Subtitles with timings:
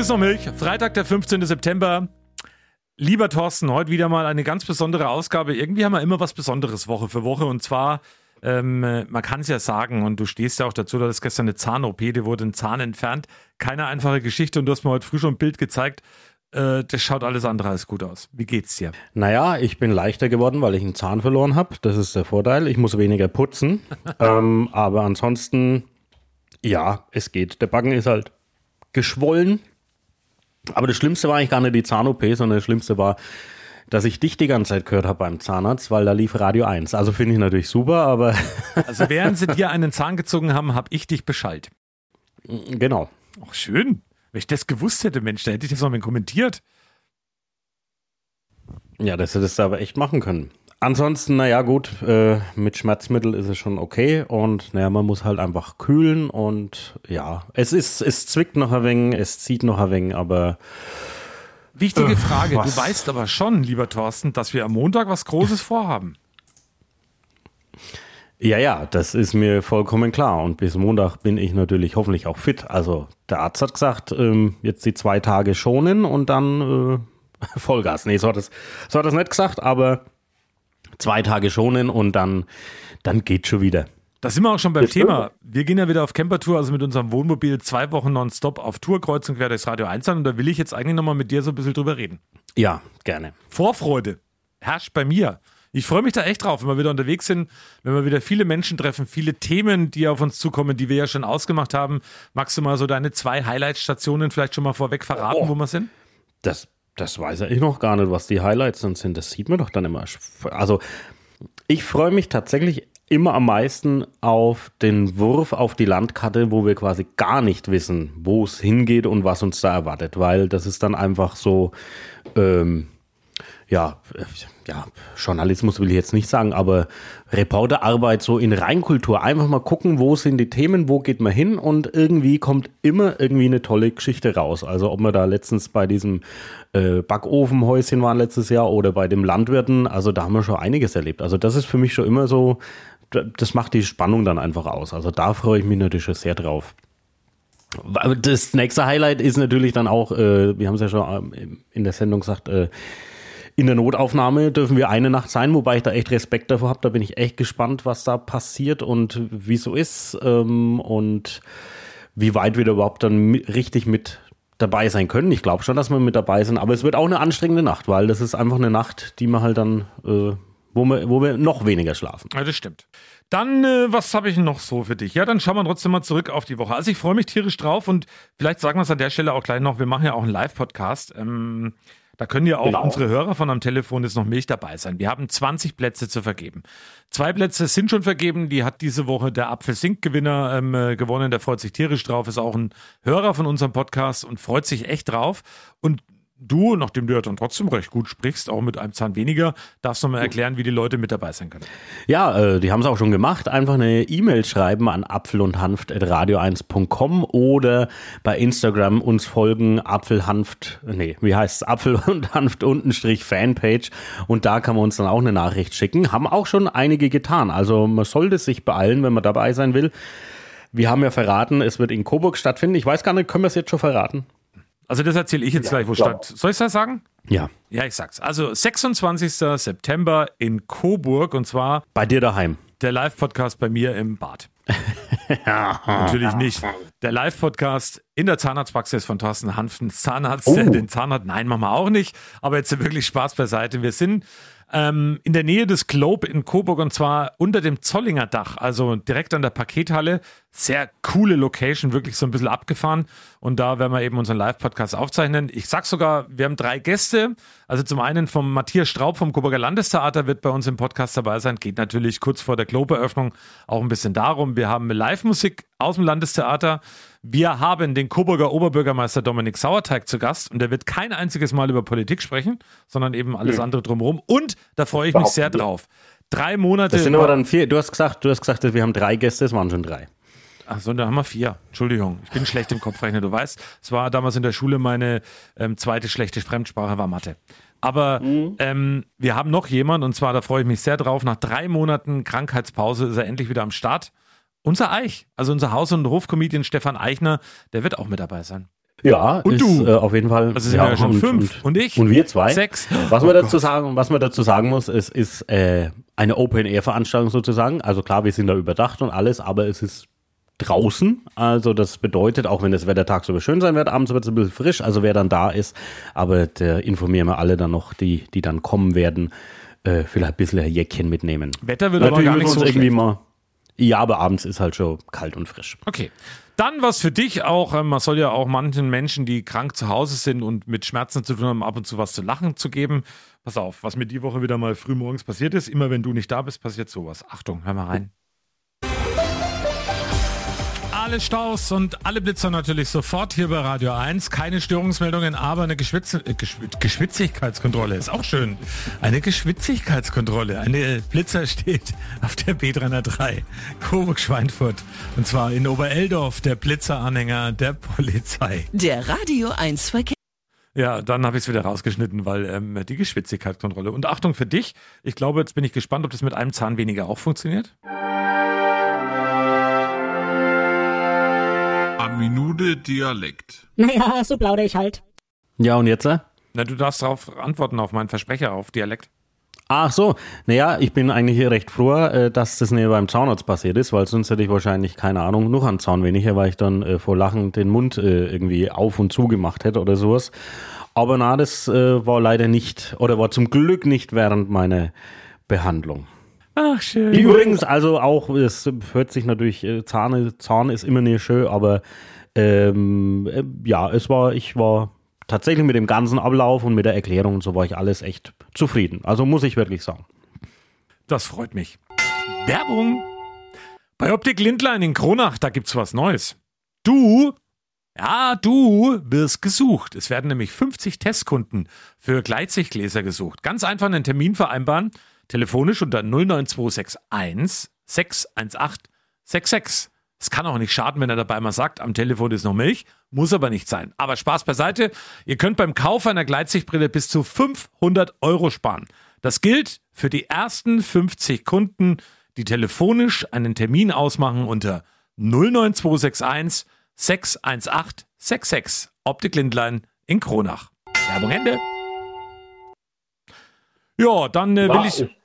[0.00, 0.48] Ist noch Milch.
[0.56, 1.44] Freitag, der 15.
[1.44, 2.08] September.
[2.96, 5.54] Lieber Thorsten, heute wieder mal eine ganz besondere Ausgabe.
[5.54, 7.44] Irgendwie haben wir immer was Besonderes Woche für Woche.
[7.44, 8.00] Und zwar,
[8.42, 11.44] ähm, man kann es ja sagen, und du stehst ja auch dazu, da ist gestern
[11.44, 13.26] eine Zahn-OP, die wurde ein Zahn entfernt.
[13.58, 16.00] Keine einfache Geschichte und du hast mir heute früh schon ein Bild gezeigt.
[16.52, 18.30] Äh, das schaut alles andere als gut aus.
[18.32, 18.92] Wie geht's dir?
[19.12, 21.76] Naja, ich bin leichter geworden, weil ich einen Zahn verloren habe.
[21.82, 22.68] Das ist der Vorteil.
[22.68, 23.82] Ich muss weniger putzen.
[24.18, 25.84] ähm, aber ansonsten,
[26.64, 27.60] ja, es geht.
[27.60, 28.32] Der Backen ist halt
[28.94, 29.60] geschwollen.
[30.74, 33.16] Aber das Schlimmste war eigentlich gar nicht die Zahn-OP, sondern das Schlimmste war,
[33.88, 36.94] dass ich dich die ganze Zeit gehört habe beim Zahnarzt, weil da lief Radio 1.
[36.94, 38.34] Also finde ich natürlich super, aber.
[38.86, 41.70] also während sie dir einen Zahn gezogen haben, habe ich dich beschallt.
[42.44, 43.08] Genau.
[43.46, 44.02] Ach, schön.
[44.32, 46.62] Wenn ich das gewusst hätte, Mensch, da hätte ich das noch mal kommentiert.
[48.98, 50.50] Ja, das hättest du aber echt machen können.
[50.82, 55.38] Ansonsten, naja, gut, äh, mit Schmerzmittel ist es schon okay und naja, man muss halt
[55.38, 59.90] einfach kühlen und ja, es ist, es zwickt noch ein wenig, es zieht noch ein
[59.90, 60.56] wenig, aber.
[61.74, 62.74] Wichtige äh, Frage, was?
[62.74, 66.16] du weißt aber schon, lieber Thorsten, dass wir am Montag was Großes vorhaben.
[68.38, 70.42] Ja, ja, das ist mir vollkommen klar.
[70.42, 72.70] Und bis Montag bin ich natürlich hoffentlich auch fit.
[72.70, 77.02] Also der Arzt hat gesagt, ähm, jetzt die zwei Tage schonen und dann
[77.44, 78.06] äh, Vollgas.
[78.06, 78.50] Nee, so hat, es,
[78.88, 80.06] so hat es nicht gesagt, aber
[81.00, 82.44] zwei Tage schonen und dann,
[83.02, 83.86] dann geht schon wieder.
[84.20, 85.30] Da sind wir auch schon beim Thema.
[85.40, 89.00] Wir gehen ja wieder auf Campertour, also mit unserem Wohnmobil zwei Wochen nonstop auf Tour
[89.00, 91.42] kreuz und quer durchs Radio 1 und da will ich jetzt eigentlich nochmal mit dir
[91.42, 92.20] so ein bisschen drüber reden.
[92.56, 93.32] Ja, gerne.
[93.48, 94.20] Vorfreude
[94.60, 95.40] herrscht bei mir.
[95.72, 97.48] Ich freue mich da echt drauf, wenn wir wieder unterwegs sind,
[97.84, 101.06] wenn wir wieder viele Menschen treffen, viele Themen, die auf uns zukommen, die wir ja
[101.06, 102.00] schon ausgemacht haben.
[102.34, 105.68] Magst du mal so deine zwei Highlight-Stationen vielleicht schon mal vorweg verraten, oh, wo wir
[105.68, 105.88] sind?
[106.42, 106.66] Das,
[107.00, 109.16] das weiß ich noch gar nicht, was die Highlights dann sind.
[109.16, 110.04] Das sieht man doch dann immer.
[110.50, 110.80] Also,
[111.66, 116.76] ich freue mich tatsächlich immer am meisten auf den Wurf auf die Landkarte, wo wir
[116.76, 120.82] quasi gar nicht wissen, wo es hingeht und was uns da erwartet, weil das ist
[120.82, 121.72] dann einfach so,
[122.36, 122.86] ähm,
[123.70, 123.98] ja,
[124.66, 124.86] ja,
[125.16, 126.88] Journalismus will ich jetzt nicht sagen, aber
[127.30, 129.22] Reporterarbeit so in Reinkultur.
[129.22, 133.20] Einfach mal gucken, wo sind die Themen, wo geht man hin und irgendwie kommt immer
[133.20, 134.64] irgendwie eine tolle Geschichte raus.
[134.64, 136.20] Also ob wir da letztens bei diesem
[136.72, 140.96] äh, Backofenhäuschen waren letztes Jahr oder bei dem Landwirten, also da haben wir schon einiges
[140.96, 141.22] erlebt.
[141.22, 142.58] Also das ist für mich schon immer so,
[143.10, 144.92] das macht die Spannung dann einfach aus.
[144.92, 146.74] Also da freue ich mich natürlich schon sehr drauf.
[148.20, 151.84] Das nächste Highlight ist natürlich dann auch, äh, wir haben es ja schon äh, in
[151.84, 152.68] der Sendung gesagt, äh,
[153.60, 156.80] in der Notaufnahme dürfen wir eine Nacht sein, wobei ich da echt Respekt davor habe.
[156.80, 161.42] Da bin ich echt gespannt, was da passiert und wie so ist ähm, und
[162.14, 164.18] wie weit wir da überhaupt dann richtig mit
[164.56, 165.30] dabei sein können.
[165.30, 167.86] Ich glaube schon, dass wir mit dabei sind, aber es wird auch eine anstrengende Nacht,
[167.86, 170.32] weil das ist einfach eine Nacht, die man halt dann, äh,
[170.72, 172.30] wo, wir, wo wir noch weniger schlafen.
[172.34, 172.86] Ja, das stimmt.
[173.28, 175.12] Dann, äh, was habe ich noch so für dich?
[175.14, 176.74] Ja, dann schauen wir trotzdem mal zurück auf die Woche.
[176.74, 178.06] Also ich freue mich tierisch drauf und
[178.38, 180.32] vielleicht sagen wir es an der Stelle auch gleich noch, wir machen ja auch einen
[180.32, 181.14] Live-Podcast.
[181.16, 181.74] Ähm,
[182.20, 182.82] da können ja auch genau.
[182.84, 184.98] unsere Hörer von am Telefon jetzt noch Milch dabei sein.
[184.98, 186.64] Wir haben 20 Plätze zu vergeben.
[187.08, 188.50] Zwei Plätze sind schon vergeben.
[188.50, 191.30] Die hat diese Woche der Apfel-Sink-Gewinner ähm, äh, gewonnen.
[191.30, 192.28] Der freut sich tierisch drauf.
[192.28, 195.40] Ist auch ein Hörer von unserem Podcast und freut sich echt drauf.
[195.80, 196.02] Und
[196.40, 200.02] du, nachdem du ja dann trotzdem recht gut sprichst, auch mit einem Zahn weniger, darfst
[200.02, 201.64] du mal erklären, wie die Leute mit dabei sein können.
[202.06, 203.48] Ja, äh, die haben es auch schon gemacht.
[203.48, 207.88] Einfach eine E-Mail schreiben an apfel und hanft.radio1.com oder
[208.22, 211.68] bei Instagram uns folgen apfelhanft, nee, wie heißt es?
[211.68, 213.90] Apfel und Hanft untenstrich Fanpage
[214.26, 216.12] und da kann man uns dann auch eine Nachricht schicken.
[216.12, 217.50] Haben auch schon einige getan.
[217.50, 219.92] Also man sollte sich beeilen, wenn man dabei sein will.
[220.72, 222.76] Wir haben ja verraten, es wird in Coburg stattfinden.
[222.76, 224.24] Ich weiß gar nicht, können wir es jetzt schon verraten?
[224.90, 226.24] Also das erzähle ich jetzt ja, gleich, wo statt.
[226.24, 227.02] Soll ich das sagen?
[227.28, 227.48] Ja.
[227.68, 228.18] Ja, ich sag's.
[228.18, 229.32] Also 26.
[229.32, 232.56] September in Coburg und zwar bei dir daheim.
[232.80, 234.48] Der Live-Podcast bei mir im Bad.
[235.46, 235.80] ja.
[235.86, 236.60] Natürlich nicht.
[237.02, 240.56] Der Live-Podcast in der Zahnarztpraxis von Thorsten Hanfen, Zahnarzt, oh.
[240.56, 241.24] den Zahnarzt.
[241.24, 242.18] Nein, machen wir auch nicht.
[242.42, 243.82] Aber jetzt wirklich Spaß beiseite.
[243.82, 244.24] Wir sind
[244.72, 248.96] ähm, in der Nähe des Globe in Coburg und zwar unter dem Zollinger Dach, also
[248.96, 250.20] direkt an der Pakethalle.
[250.52, 253.06] Sehr coole Location, wirklich so ein bisschen abgefahren.
[253.38, 255.48] Und da werden wir eben unseren Live-Podcast aufzeichnen.
[255.52, 257.36] Ich sag sogar, wir haben drei Gäste.
[257.68, 261.38] Also zum einen vom Matthias Straub vom Coburger Landestheater wird bei uns im Podcast dabei
[261.38, 261.56] sein.
[261.56, 263.32] Geht natürlich kurz vor der Globe-Eröffnung
[263.68, 264.56] auch ein bisschen darum.
[264.56, 266.80] Wir haben Live-Musik aus dem Landestheater.
[267.22, 271.68] Wir haben den Coburger Oberbürgermeister Dominik Sauerteig zu Gast und der wird kein einziges Mal
[271.70, 273.62] über Politik sprechen, sondern eben alles mhm.
[273.62, 274.22] andere drumherum.
[274.26, 275.86] Und da freue ich mich sehr drauf.
[276.30, 276.96] Drei Monate.
[276.96, 277.66] Das sind aber dann vier.
[277.66, 280.08] Du hast gesagt, du hast gesagt, wir haben drei Gäste, es waren schon drei.
[280.72, 281.56] Ach so, da haben wir vier.
[281.66, 283.20] Entschuldigung, ich bin schlecht im Kopfrechnen.
[283.20, 285.20] Du weißt, es war damals in der Schule meine
[285.56, 287.36] ähm, zweite schlechte Fremdsprache war Mathe.
[287.80, 288.54] Aber mhm.
[288.60, 291.24] ähm, wir haben noch jemanden und zwar, da freue ich mich sehr drauf.
[291.24, 294.12] Nach drei Monaten Krankheitspause ist er endlich wieder am Start.
[294.62, 297.40] Unser Eich, also unser Haus- und Hofkomedian Stefan Eichner,
[297.72, 298.68] der wird auch mit dabei sein.
[299.02, 299.86] Ja, und ist, du.
[299.86, 300.52] Äh, auf jeden Fall.
[300.54, 301.56] Also sind ja, wir ja schon und, fünf.
[301.56, 301.98] Und, Und ich?
[301.98, 302.52] Und wir zwei.
[302.52, 302.86] Sechs.
[303.08, 307.30] Was, Oh man dazu sagen, was man dazu sagen muss, es ist äh, eine Open-Air-Veranstaltung
[307.30, 307.80] sozusagen.
[307.80, 310.06] Also klar, wir sind da überdacht und alles, aber es ist
[310.58, 311.22] draußen.
[311.34, 314.34] Also das bedeutet, auch wenn das Wetter tagsüber schön sein wird, abends wird es ein
[314.34, 314.82] bisschen frisch.
[314.82, 315.74] Also wer dann da ist,
[316.12, 319.32] aber da informieren wir alle dann noch, die, die dann kommen werden,
[319.84, 321.52] äh, vielleicht ein bisschen ein Jäckchen mitnehmen.
[321.62, 322.96] Wetter wird aber Natürlich gar müssen nicht so irgendwie schlecht.
[322.96, 323.18] mal.
[323.80, 325.78] Ja, aber abends ist halt schon kalt und frisch.
[325.86, 326.10] Okay.
[326.56, 329.88] Dann was für dich auch, ähm, man soll ja auch manchen Menschen, die krank zu
[329.88, 332.68] Hause sind und mit Schmerzen zu tun haben, ab und zu was zu lachen zu
[332.68, 333.04] geben.
[333.42, 336.12] Pass auf, was mir die Woche wieder mal früh morgens passiert ist, immer wenn du
[336.12, 337.24] nicht da bist, passiert sowas.
[337.30, 338.10] Achtung, hör mal rein.
[341.10, 344.30] Alle Staus und alle Blitzer natürlich sofort hier bei Radio 1.
[344.30, 348.56] Keine Störungsmeldungen, aber eine Geschwitz äh, Geschw Geschwitzigkeitskontrolle ist auch schön.
[349.00, 350.60] Eine Geschwitzigkeitskontrolle.
[350.60, 353.42] Eine Blitzer steht auf der B303
[353.80, 354.76] Coburg-Schweinfurt.
[355.16, 358.68] Und zwar in Obereldorf, der Blitzeranhänger der Polizei.
[358.70, 360.14] Der Radio 1 Verkehr.
[360.76, 363.90] Ja, dann habe ich es wieder rausgeschnitten, weil ähm, die Geschwitzigkeitskontrolle.
[363.90, 366.76] Und Achtung für dich, ich glaube, jetzt bin ich gespannt, ob das mit einem Zahn
[366.76, 367.76] weniger auch funktioniert.
[372.20, 373.66] Minute Dialekt.
[373.76, 375.02] Naja, so plaudere ich halt.
[375.56, 376.04] Ja, und jetzt?
[376.04, 376.18] Äh?
[376.52, 379.08] Na, du darfst darauf antworten, auf meinen Versprecher, auf Dialekt.
[379.68, 383.46] Ach so, naja, ich bin eigentlich hier recht froh, äh, dass das nicht beim Zahnarzt
[383.46, 386.58] passiert ist, weil sonst hätte ich wahrscheinlich, keine Ahnung, noch einen Zaun weniger, weil ich
[386.58, 390.30] dann äh, vor Lachen den Mund äh, irgendwie auf und zu gemacht hätte oder sowas.
[390.92, 394.92] Aber na, das äh, war leider nicht, oder war zum Glück nicht während meiner
[395.48, 396.06] Behandlung.
[396.62, 397.14] Ach, schön.
[397.14, 401.80] Übrigens, also auch, es hört sich natürlich, äh, Zahn, Zahn ist immer nicht schön, aber
[402.34, 404.94] ähm, äh, ja, es war, ich war
[405.26, 408.34] tatsächlich mit dem ganzen Ablauf und mit der Erklärung und so war ich alles echt
[408.52, 409.00] zufrieden.
[409.04, 410.04] Also muss ich wirklich sagen.
[411.06, 411.78] Das freut mich.
[412.44, 413.02] Werbung.
[413.96, 416.36] Bei Optik Lindlein in Kronach, da gibt's was Neues.
[416.82, 417.32] Du,
[417.98, 419.94] ja, du wirst gesucht.
[419.94, 423.42] Es werden nämlich 50 Testkunden für Gleitsichtgläser gesucht.
[423.42, 424.90] Ganz einfach einen Termin vereinbaren.
[425.30, 428.82] Telefonisch unter 09261 618
[429.22, 429.92] 66.
[430.18, 432.84] Es kann auch nicht schaden, wenn er dabei mal sagt, am Telefon ist noch Milch,
[433.12, 433.94] muss aber nicht sein.
[433.96, 434.90] Aber Spaß beiseite,
[435.24, 438.86] ihr könnt beim Kauf einer Gleitsichtbrille bis zu 500 Euro sparen.
[439.20, 441.98] Das gilt für die ersten 50 Kunden,
[442.36, 444.82] die telefonisch einen Termin ausmachen unter
[445.16, 446.66] 09261
[446.96, 448.90] 618 66.
[449.04, 450.72] Optik Lindlein in Kronach.
[451.08, 451.60] Werbung Ende.
[453.96, 455.19] Ja, dann äh, will ich.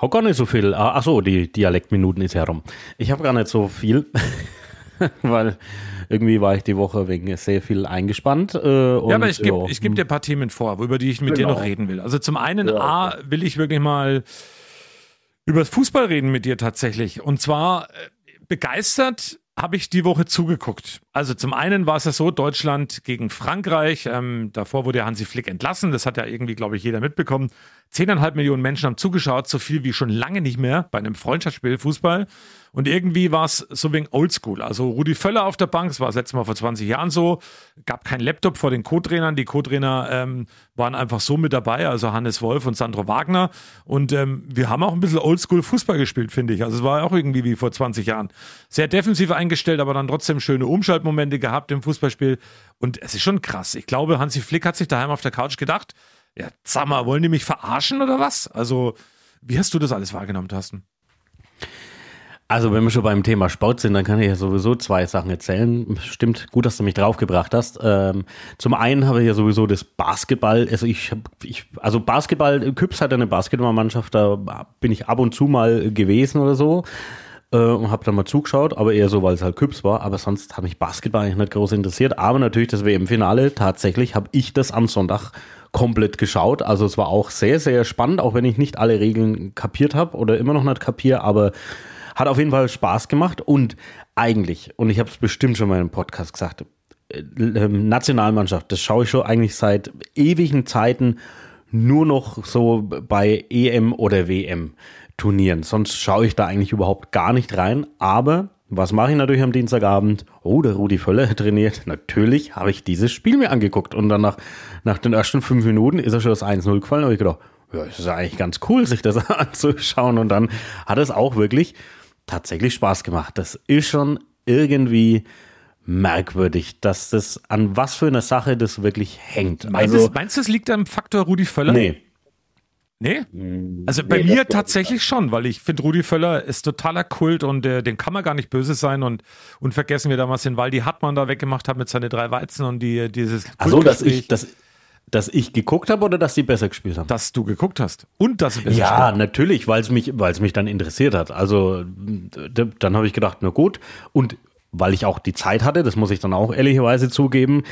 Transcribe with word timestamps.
Hab 0.00 0.10
gar 0.10 0.22
nicht 0.22 0.36
so 0.36 0.46
viel. 0.46 0.74
Ah, 0.74 0.92
Ach 0.94 1.02
so, 1.02 1.20
die 1.20 1.50
Dialektminuten 1.50 2.22
ist 2.22 2.34
herum. 2.34 2.62
Ich 2.98 3.10
habe 3.10 3.22
gar 3.22 3.32
nicht 3.32 3.48
so 3.48 3.68
viel, 3.68 4.06
weil 5.22 5.56
irgendwie 6.08 6.40
war 6.40 6.54
ich 6.54 6.62
die 6.62 6.76
Woche 6.76 7.08
wegen 7.08 7.36
sehr 7.36 7.60
viel 7.60 7.84
eingespannt. 7.84 8.54
Äh, 8.54 8.58
und, 8.58 9.10
Ja, 9.10 9.16
aber 9.16 9.28
ich 9.28 9.42
gebe 9.42 9.66
geb 9.80 9.94
dir 9.96 10.02
ein 10.04 10.08
paar 10.08 10.22
Themen 10.22 10.50
vor, 10.50 10.80
über 10.80 10.98
die 10.98 11.10
ich 11.10 11.20
mit 11.20 11.36
dir 11.36 11.42
Genau. 11.46 11.54
noch 11.54 11.62
reden 11.64 11.88
will. 11.88 12.00
Also 12.00 12.18
zum 12.18 12.36
einen, 12.36 12.68
Ja, 12.68 12.76
A, 12.76 13.18
will 13.24 13.42
ich 13.42 13.56
wirklich 13.58 13.80
mal 13.80 14.22
über 15.44 15.60
das 15.60 15.68
Fußball 15.68 16.06
reden 16.06 16.30
mit 16.30 16.44
dir 16.44 16.56
tatsächlich. 16.56 17.22
Und 17.22 17.40
zwar 17.40 17.84
äh, 17.90 17.94
begeistert 18.48 19.37
habe 19.60 19.76
ich 19.76 19.90
die 19.90 20.04
Woche 20.04 20.24
zugeguckt. 20.24 21.00
Also 21.12 21.34
zum 21.34 21.52
einen 21.52 21.86
war 21.86 21.96
es 21.96 22.04
ja 22.04 22.12
so, 22.12 22.30
Deutschland 22.30 23.02
gegen 23.02 23.28
Frankreich. 23.28 24.06
Ähm, 24.06 24.50
davor 24.52 24.84
wurde 24.84 25.04
Hansi 25.04 25.24
Flick 25.24 25.48
entlassen. 25.48 25.90
Das 25.90 26.06
hat 26.06 26.16
ja 26.16 26.26
irgendwie, 26.26 26.54
glaube 26.54 26.76
ich, 26.76 26.84
jeder 26.84 27.00
mitbekommen. 27.00 27.50
Zehneinhalb 27.90 28.36
Millionen 28.36 28.62
Menschen 28.62 28.86
haben 28.86 28.96
zugeschaut, 28.96 29.48
so 29.48 29.58
viel 29.58 29.82
wie 29.82 29.92
schon 29.92 30.10
lange 30.10 30.40
nicht 30.40 30.58
mehr 30.58 30.86
bei 30.92 30.98
einem 30.98 31.16
Freundschaftsspiel 31.16 31.76
Fußball. 31.76 32.28
Und 32.72 32.88
irgendwie 32.88 33.32
war 33.32 33.44
es 33.44 33.58
so 33.70 33.92
wegen 33.92 34.06
Oldschool. 34.10 34.62
Also 34.62 34.90
Rudi 34.90 35.14
Völler 35.14 35.44
auf 35.44 35.56
der 35.56 35.66
Bank, 35.66 35.88
das 35.88 36.00
war 36.00 36.08
das 36.08 36.16
letzte 36.16 36.36
Mal 36.36 36.44
vor 36.44 36.54
20 36.54 36.86
Jahren 36.86 37.10
so, 37.10 37.40
gab 37.86 38.04
kein 38.04 38.20
Laptop 38.20 38.58
vor 38.58 38.70
den 38.70 38.82
Co-Trainern. 38.82 39.36
Die 39.36 39.44
Co-Trainer 39.44 40.08
ähm, 40.10 40.46
waren 40.74 40.94
einfach 40.94 41.20
so 41.20 41.36
mit 41.36 41.52
dabei, 41.52 41.88
also 41.88 42.12
Hannes 42.12 42.42
Wolf 42.42 42.66
und 42.66 42.76
Sandro 42.76 43.08
Wagner. 43.08 43.50
Und 43.84 44.12
ähm, 44.12 44.44
wir 44.46 44.68
haben 44.68 44.82
auch 44.82 44.92
ein 44.92 45.00
bisschen 45.00 45.18
Oldschool 45.18 45.62
Fußball 45.62 45.98
gespielt, 45.98 46.32
finde 46.32 46.54
ich. 46.54 46.64
Also 46.64 46.78
es 46.78 46.82
war 46.82 47.02
auch 47.02 47.12
irgendwie 47.12 47.44
wie 47.44 47.56
vor 47.56 47.72
20 47.72 48.06
Jahren. 48.06 48.28
Sehr 48.68 48.88
defensiv 48.88 49.30
eingestellt, 49.30 49.80
aber 49.80 49.94
dann 49.94 50.08
trotzdem 50.08 50.40
schöne 50.40 50.66
Umschaltmomente 50.66 51.38
gehabt 51.38 51.70
im 51.72 51.82
Fußballspiel. 51.82 52.38
Und 52.78 53.00
es 53.02 53.14
ist 53.14 53.22
schon 53.22 53.42
krass. 53.42 53.74
Ich 53.74 53.86
glaube, 53.86 54.18
Hansi 54.18 54.40
Flick 54.40 54.66
hat 54.66 54.76
sich 54.76 54.88
daheim 54.88 55.10
auf 55.10 55.20
der 55.20 55.30
Couch 55.30 55.56
gedacht, 55.56 55.94
ja, 56.36 56.48
sag 56.62 56.86
mal, 56.86 57.06
wollen 57.06 57.22
die 57.22 57.28
mich 57.28 57.44
verarschen 57.44 58.00
oder 58.00 58.20
was? 58.20 58.46
Also, 58.46 58.94
wie 59.40 59.58
hast 59.58 59.74
du 59.74 59.78
das 59.78 59.92
alles 59.92 60.12
wahrgenommen, 60.12 60.48
Thorsten? 60.48 60.84
Also, 62.50 62.72
wenn 62.72 62.82
wir 62.82 62.90
schon 62.90 63.02
beim 63.02 63.22
Thema 63.22 63.50
Sport 63.50 63.80
sind, 63.80 63.92
dann 63.92 64.04
kann 64.04 64.18
ich 64.20 64.26
ja 64.26 64.34
sowieso 64.34 64.74
zwei 64.74 65.04
Sachen 65.04 65.28
erzählen. 65.28 65.98
Stimmt, 66.02 66.50
gut, 66.50 66.64
dass 66.64 66.78
du 66.78 66.82
mich 66.82 66.94
draufgebracht 66.94 67.52
hast. 67.52 67.78
Ähm, 67.82 68.24
zum 68.56 68.72
einen 68.72 69.06
habe 69.06 69.20
ich 69.20 69.26
ja 69.26 69.34
sowieso 69.34 69.66
das 69.66 69.84
Basketball. 69.84 70.66
Also 70.70 70.86
ich, 70.86 71.10
hab- 71.10 71.28
ich 71.44 71.66
also 71.76 72.00
Basketball, 72.00 72.72
Küps 72.72 73.02
hat 73.02 73.10
ja 73.12 73.16
eine 73.16 73.26
Basketballmannschaft, 73.26 74.14
da 74.14 74.36
bin 74.80 74.92
ich 74.92 75.08
ab 75.08 75.18
und 75.18 75.34
zu 75.34 75.44
mal 75.44 75.92
gewesen 75.92 76.40
oder 76.40 76.54
so 76.54 76.84
äh, 77.52 77.58
und 77.58 77.90
habe 77.90 78.06
da 78.06 78.12
mal 78.12 78.24
zugeschaut, 78.24 78.78
aber 78.78 78.94
eher 78.94 79.10
so, 79.10 79.22
weil 79.22 79.34
es 79.34 79.42
halt 79.42 79.56
Küps 79.56 79.84
war. 79.84 80.00
Aber 80.00 80.16
sonst 80.16 80.56
hat 80.56 80.64
mich 80.64 80.78
Basketball 80.78 81.24
eigentlich 81.26 81.36
nicht 81.36 81.52
groß 81.52 81.72
interessiert. 81.72 82.18
Aber 82.18 82.38
natürlich 82.38 82.68
das 82.68 82.82
WM-Finale, 82.82 83.54
tatsächlich 83.54 84.14
habe 84.14 84.30
ich 84.32 84.54
das 84.54 84.70
am 84.70 84.88
Sonntag 84.88 85.32
komplett 85.72 86.16
geschaut. 86.16 86.62
Also 86.62 86.86
es 86.86 86.96
war 86.96 87.08
auch 87.08 87.28
sehr, 87.28 87.60
sehr 87.60 87.84
spannend, 87.84 88.22
auch 88.22 88.32
wenn 88.32 88.46
ich 88.46 88.56
nicht 88.56 88.78
alle 88.78 89.00
Regeln 89.00 89.54
kapiert 89.54 89.94
habe 89.94 90.16
oder 90.16 90.38
immer 90.38 90.54
noch 90.54 90.64
nicht 90.64 90.80
kapiere, 90.80 91.20
aber 91.20 91.52
hat 92.18 92.28
auf 92.28 92.38
jeden 92.38 92.50
Fall 92.50 92.68
Spaß 92.68 93.08
gemacht 93.08 93.40
und 93.40 93.76
eigentlich, 94.16 94.72
und 94.76 94.90
ich 94.90 94.98
habe 94.98 95.08
es 95.08 95.16
bestimmt 95.16 95.56
schon 95.56 95.68
mal 95.68 95.80
im 95.80 95.90
Podcast 95.90 96.32
gesagt, 96.32 96.64
äh, 97.08 97.20
ähm, 97.20 97.88
Nationalmannschaft, 97.88 98.72
das 98.72 98.80
schaue 98.80 99.04
ich 99.04 99.10
schon 99.10 99.22
eigentlich 99.22 99.54
seit 99.54 99.92
ewigen 100.14 100.66
Zeiten 100.66 101.18
nur 101.70 102.06
noch 102.06 102.44
so 102.44 102.82
bei 102.82 103.44
EM 103.50 103.92
oder 103.92 104.26
WM 104.26 104.74
Turnieren. 105.16 105.64
Sonst 105.64 105.96
schaue 105.96 106.26
ich 106.26 106.36
da 106.36 106.46
eigentlich 106.46 106.70
überhaupt 106.72 107.10
gar 107.10 107.32
nicht 107.32 107.56
rein. 107.56 107.86
Aber 107.98 108.50
was 108.70 108.92
mache 108.92 109.10
ich 109.10 109.16
natürlich 109.16 109.42
am 109.42 109.50
Dienstagabend? 109.50 110.24
Oh, 110.42 110.62
der 110.62 110.74
Rudi 110.74 110.96
Völler 110.96 111.28
trainiert. 111.36 111.82
Natürlich 111.86 112.54
habe 112.54 112.70
ich 112.70 112.84
dieses 112.84 113.10
Spiel 113.10 113.36
mir 113.36 113.50
angeguckt. 113.50 113.96
Und 113.96 114.08
dann 114.08 114.20
nach, 114.20 114.36
nach 114.84 114.98
den 114.98 115.12
ersten 115.12 115.42
fünf 115.42 115.64
Minuten 115.64 115.98
ist 115.98 116.12
er 116.12 116.20
schon 116.20 116.30
das 116.30 116.44
1-0 116.44 116.80
gefallen. 116.80 117.02
Da 117.02 117.06
habe 117.06 117.14
ich 117.14 117.18
gedacht, 117.18 117.40
ja, 117.72 117.84
es 117.84 117.98
ist 117.98 118.06
eigentlich 118.06 118.38
ganz 118.38 118.60
cool, 118.68 118.86
sich 118.86 119.02
das 119.02 119.16
anzuschauen. 119.30 120.18
Und 120.18 120.28
dann 120.28 120.50
hat 120.86 120.98
es 120.98 121.10
auch 121.10 121.34
wirklich 121.34 121.74
tatsächlich 122.28 122.74
Spaß 122.74 123.02
gemacht. 123.02 123.36
Das 123.38 123.58
ist 123.66 123.88
schon 123.88 124.20
irgendwie 124.46 125.24
merkwürdig, 125.84 126.80
dass 126.80 127.10
das 127.10 127.42
an 127.48 127.76
was 127.76 127.94
für 127.94 128.06
eine 128.06 128.22
Sache 128.22 128.56
das 128.56 128.82
wirklich 128.82 129.18
hängt. 129.20 129.68
Meinst, 129.70 129.94
Also, 129.94 130.08
du, 130.08 130.14
meinst 130.14 130.36
du, 130.36 130.40
es 130.42 130.48
liegt 130.48 130.70
am 130.70 130.86
Faktor 130.86 131.22
Rudi 131.22 131.44
Völler? 131.44 131.72
nee. 131.72 132.02
Nee? 133.00 133.20
Also 133.86 134.02
bei 134.02 134.18
Nee, 134.18 134.24
mir 134.24 134.48
tatsächlich 134.48 135.04
schon, 135.04 135.30
weil 135.30 135.46
ich 135.46 135.60
finde, 135.60 135.84
Rudi 135.84 136.02
Völler 136.02 136.42
ist 136.42 136.62
totaler 136.62 137.04
Kult 137.04 137.44
und 137.44 137.64
äh, 137.64 137.80
den 137.80 137.96
kann 137.96 138.12
man 138.12 138.24
gar 138.24 138.34
nicht 138.34 138.50
böse 138.50 138.74
sein 138.74 139.04
und, 139.04 139.22
und 139.60 139.72
vergessen 139.72 140.10
wir 140.10 140.16
damals 140.16 140.42
den 140.42 140.56
Waldi 140.56 140.78
Hartmann 140.80 141.14
da 141.14 141.28
weggemacht 141.28 141.68
hat 141.68 141.76
mit 141.76 141.88
seine 141.88 142.08
drei 142.08 142.32
Weizen 142.32 142.64
und 142.66 142.80
die, 142.80 143.08
dieses 143.10 143.44
Also, 143.56 143.84
dass 143.84 143.98
Kultgespräch, 143.98 144.18
ich, 144.22 144.28
dass, 144.28 144.48
dass 145.10 145.28
ich 145.28 145.52
geguckt 145.52 145.90
habe 145.90 146.04
oder 146.04 146.18
dass 146.18 146.34
sie 146.34 146.42
besser 146.42 146.68
gespielt 146.68 146.98
haben? 146.98 147.06
dass 147.06 147.32
du 147.32 147.44
geguckt 147.44 147.80
hast 147.80 148.06
und 148.18 148.42
dass 148.42 148.54
sie 148.54 148.60
besser 148.62 148.76
Ja, 148.76 149.06
spielen. 149.06 149.18
natürlich, 149.18 149.66
weil 149.68 149.80
es 149.80 149.90
mich, 149.90 150.12
weil 150.18 150.32
es 150.32 150.40
mich 150.40 150.52
dann 150.52 150.66
interessiert 150.66 151.14
hat. 151.14 151.30
Also 151.30 151.84
dann 152.78 152.96
habe 152.96 153.06
ich 153.06 153.12
gedacht, 153.12 153.38
na 153.40 153.48
gut. 153.50 153.80
Und 154.12 154.36
weil 154.70 154.92
ich 154.92 155.06
auch 155.06 155.18
die 155.18 155.32
Zeit 155.32 155.64
hatte, 155.64 155.82
das 155.82 155.96
muss 155.96 156.10
ich 156.10 156.20
dann 156.20 156.34
auch 156.34 156.54
ehrlicherweise 156.54 157.08
zugeben, 157.08 157.62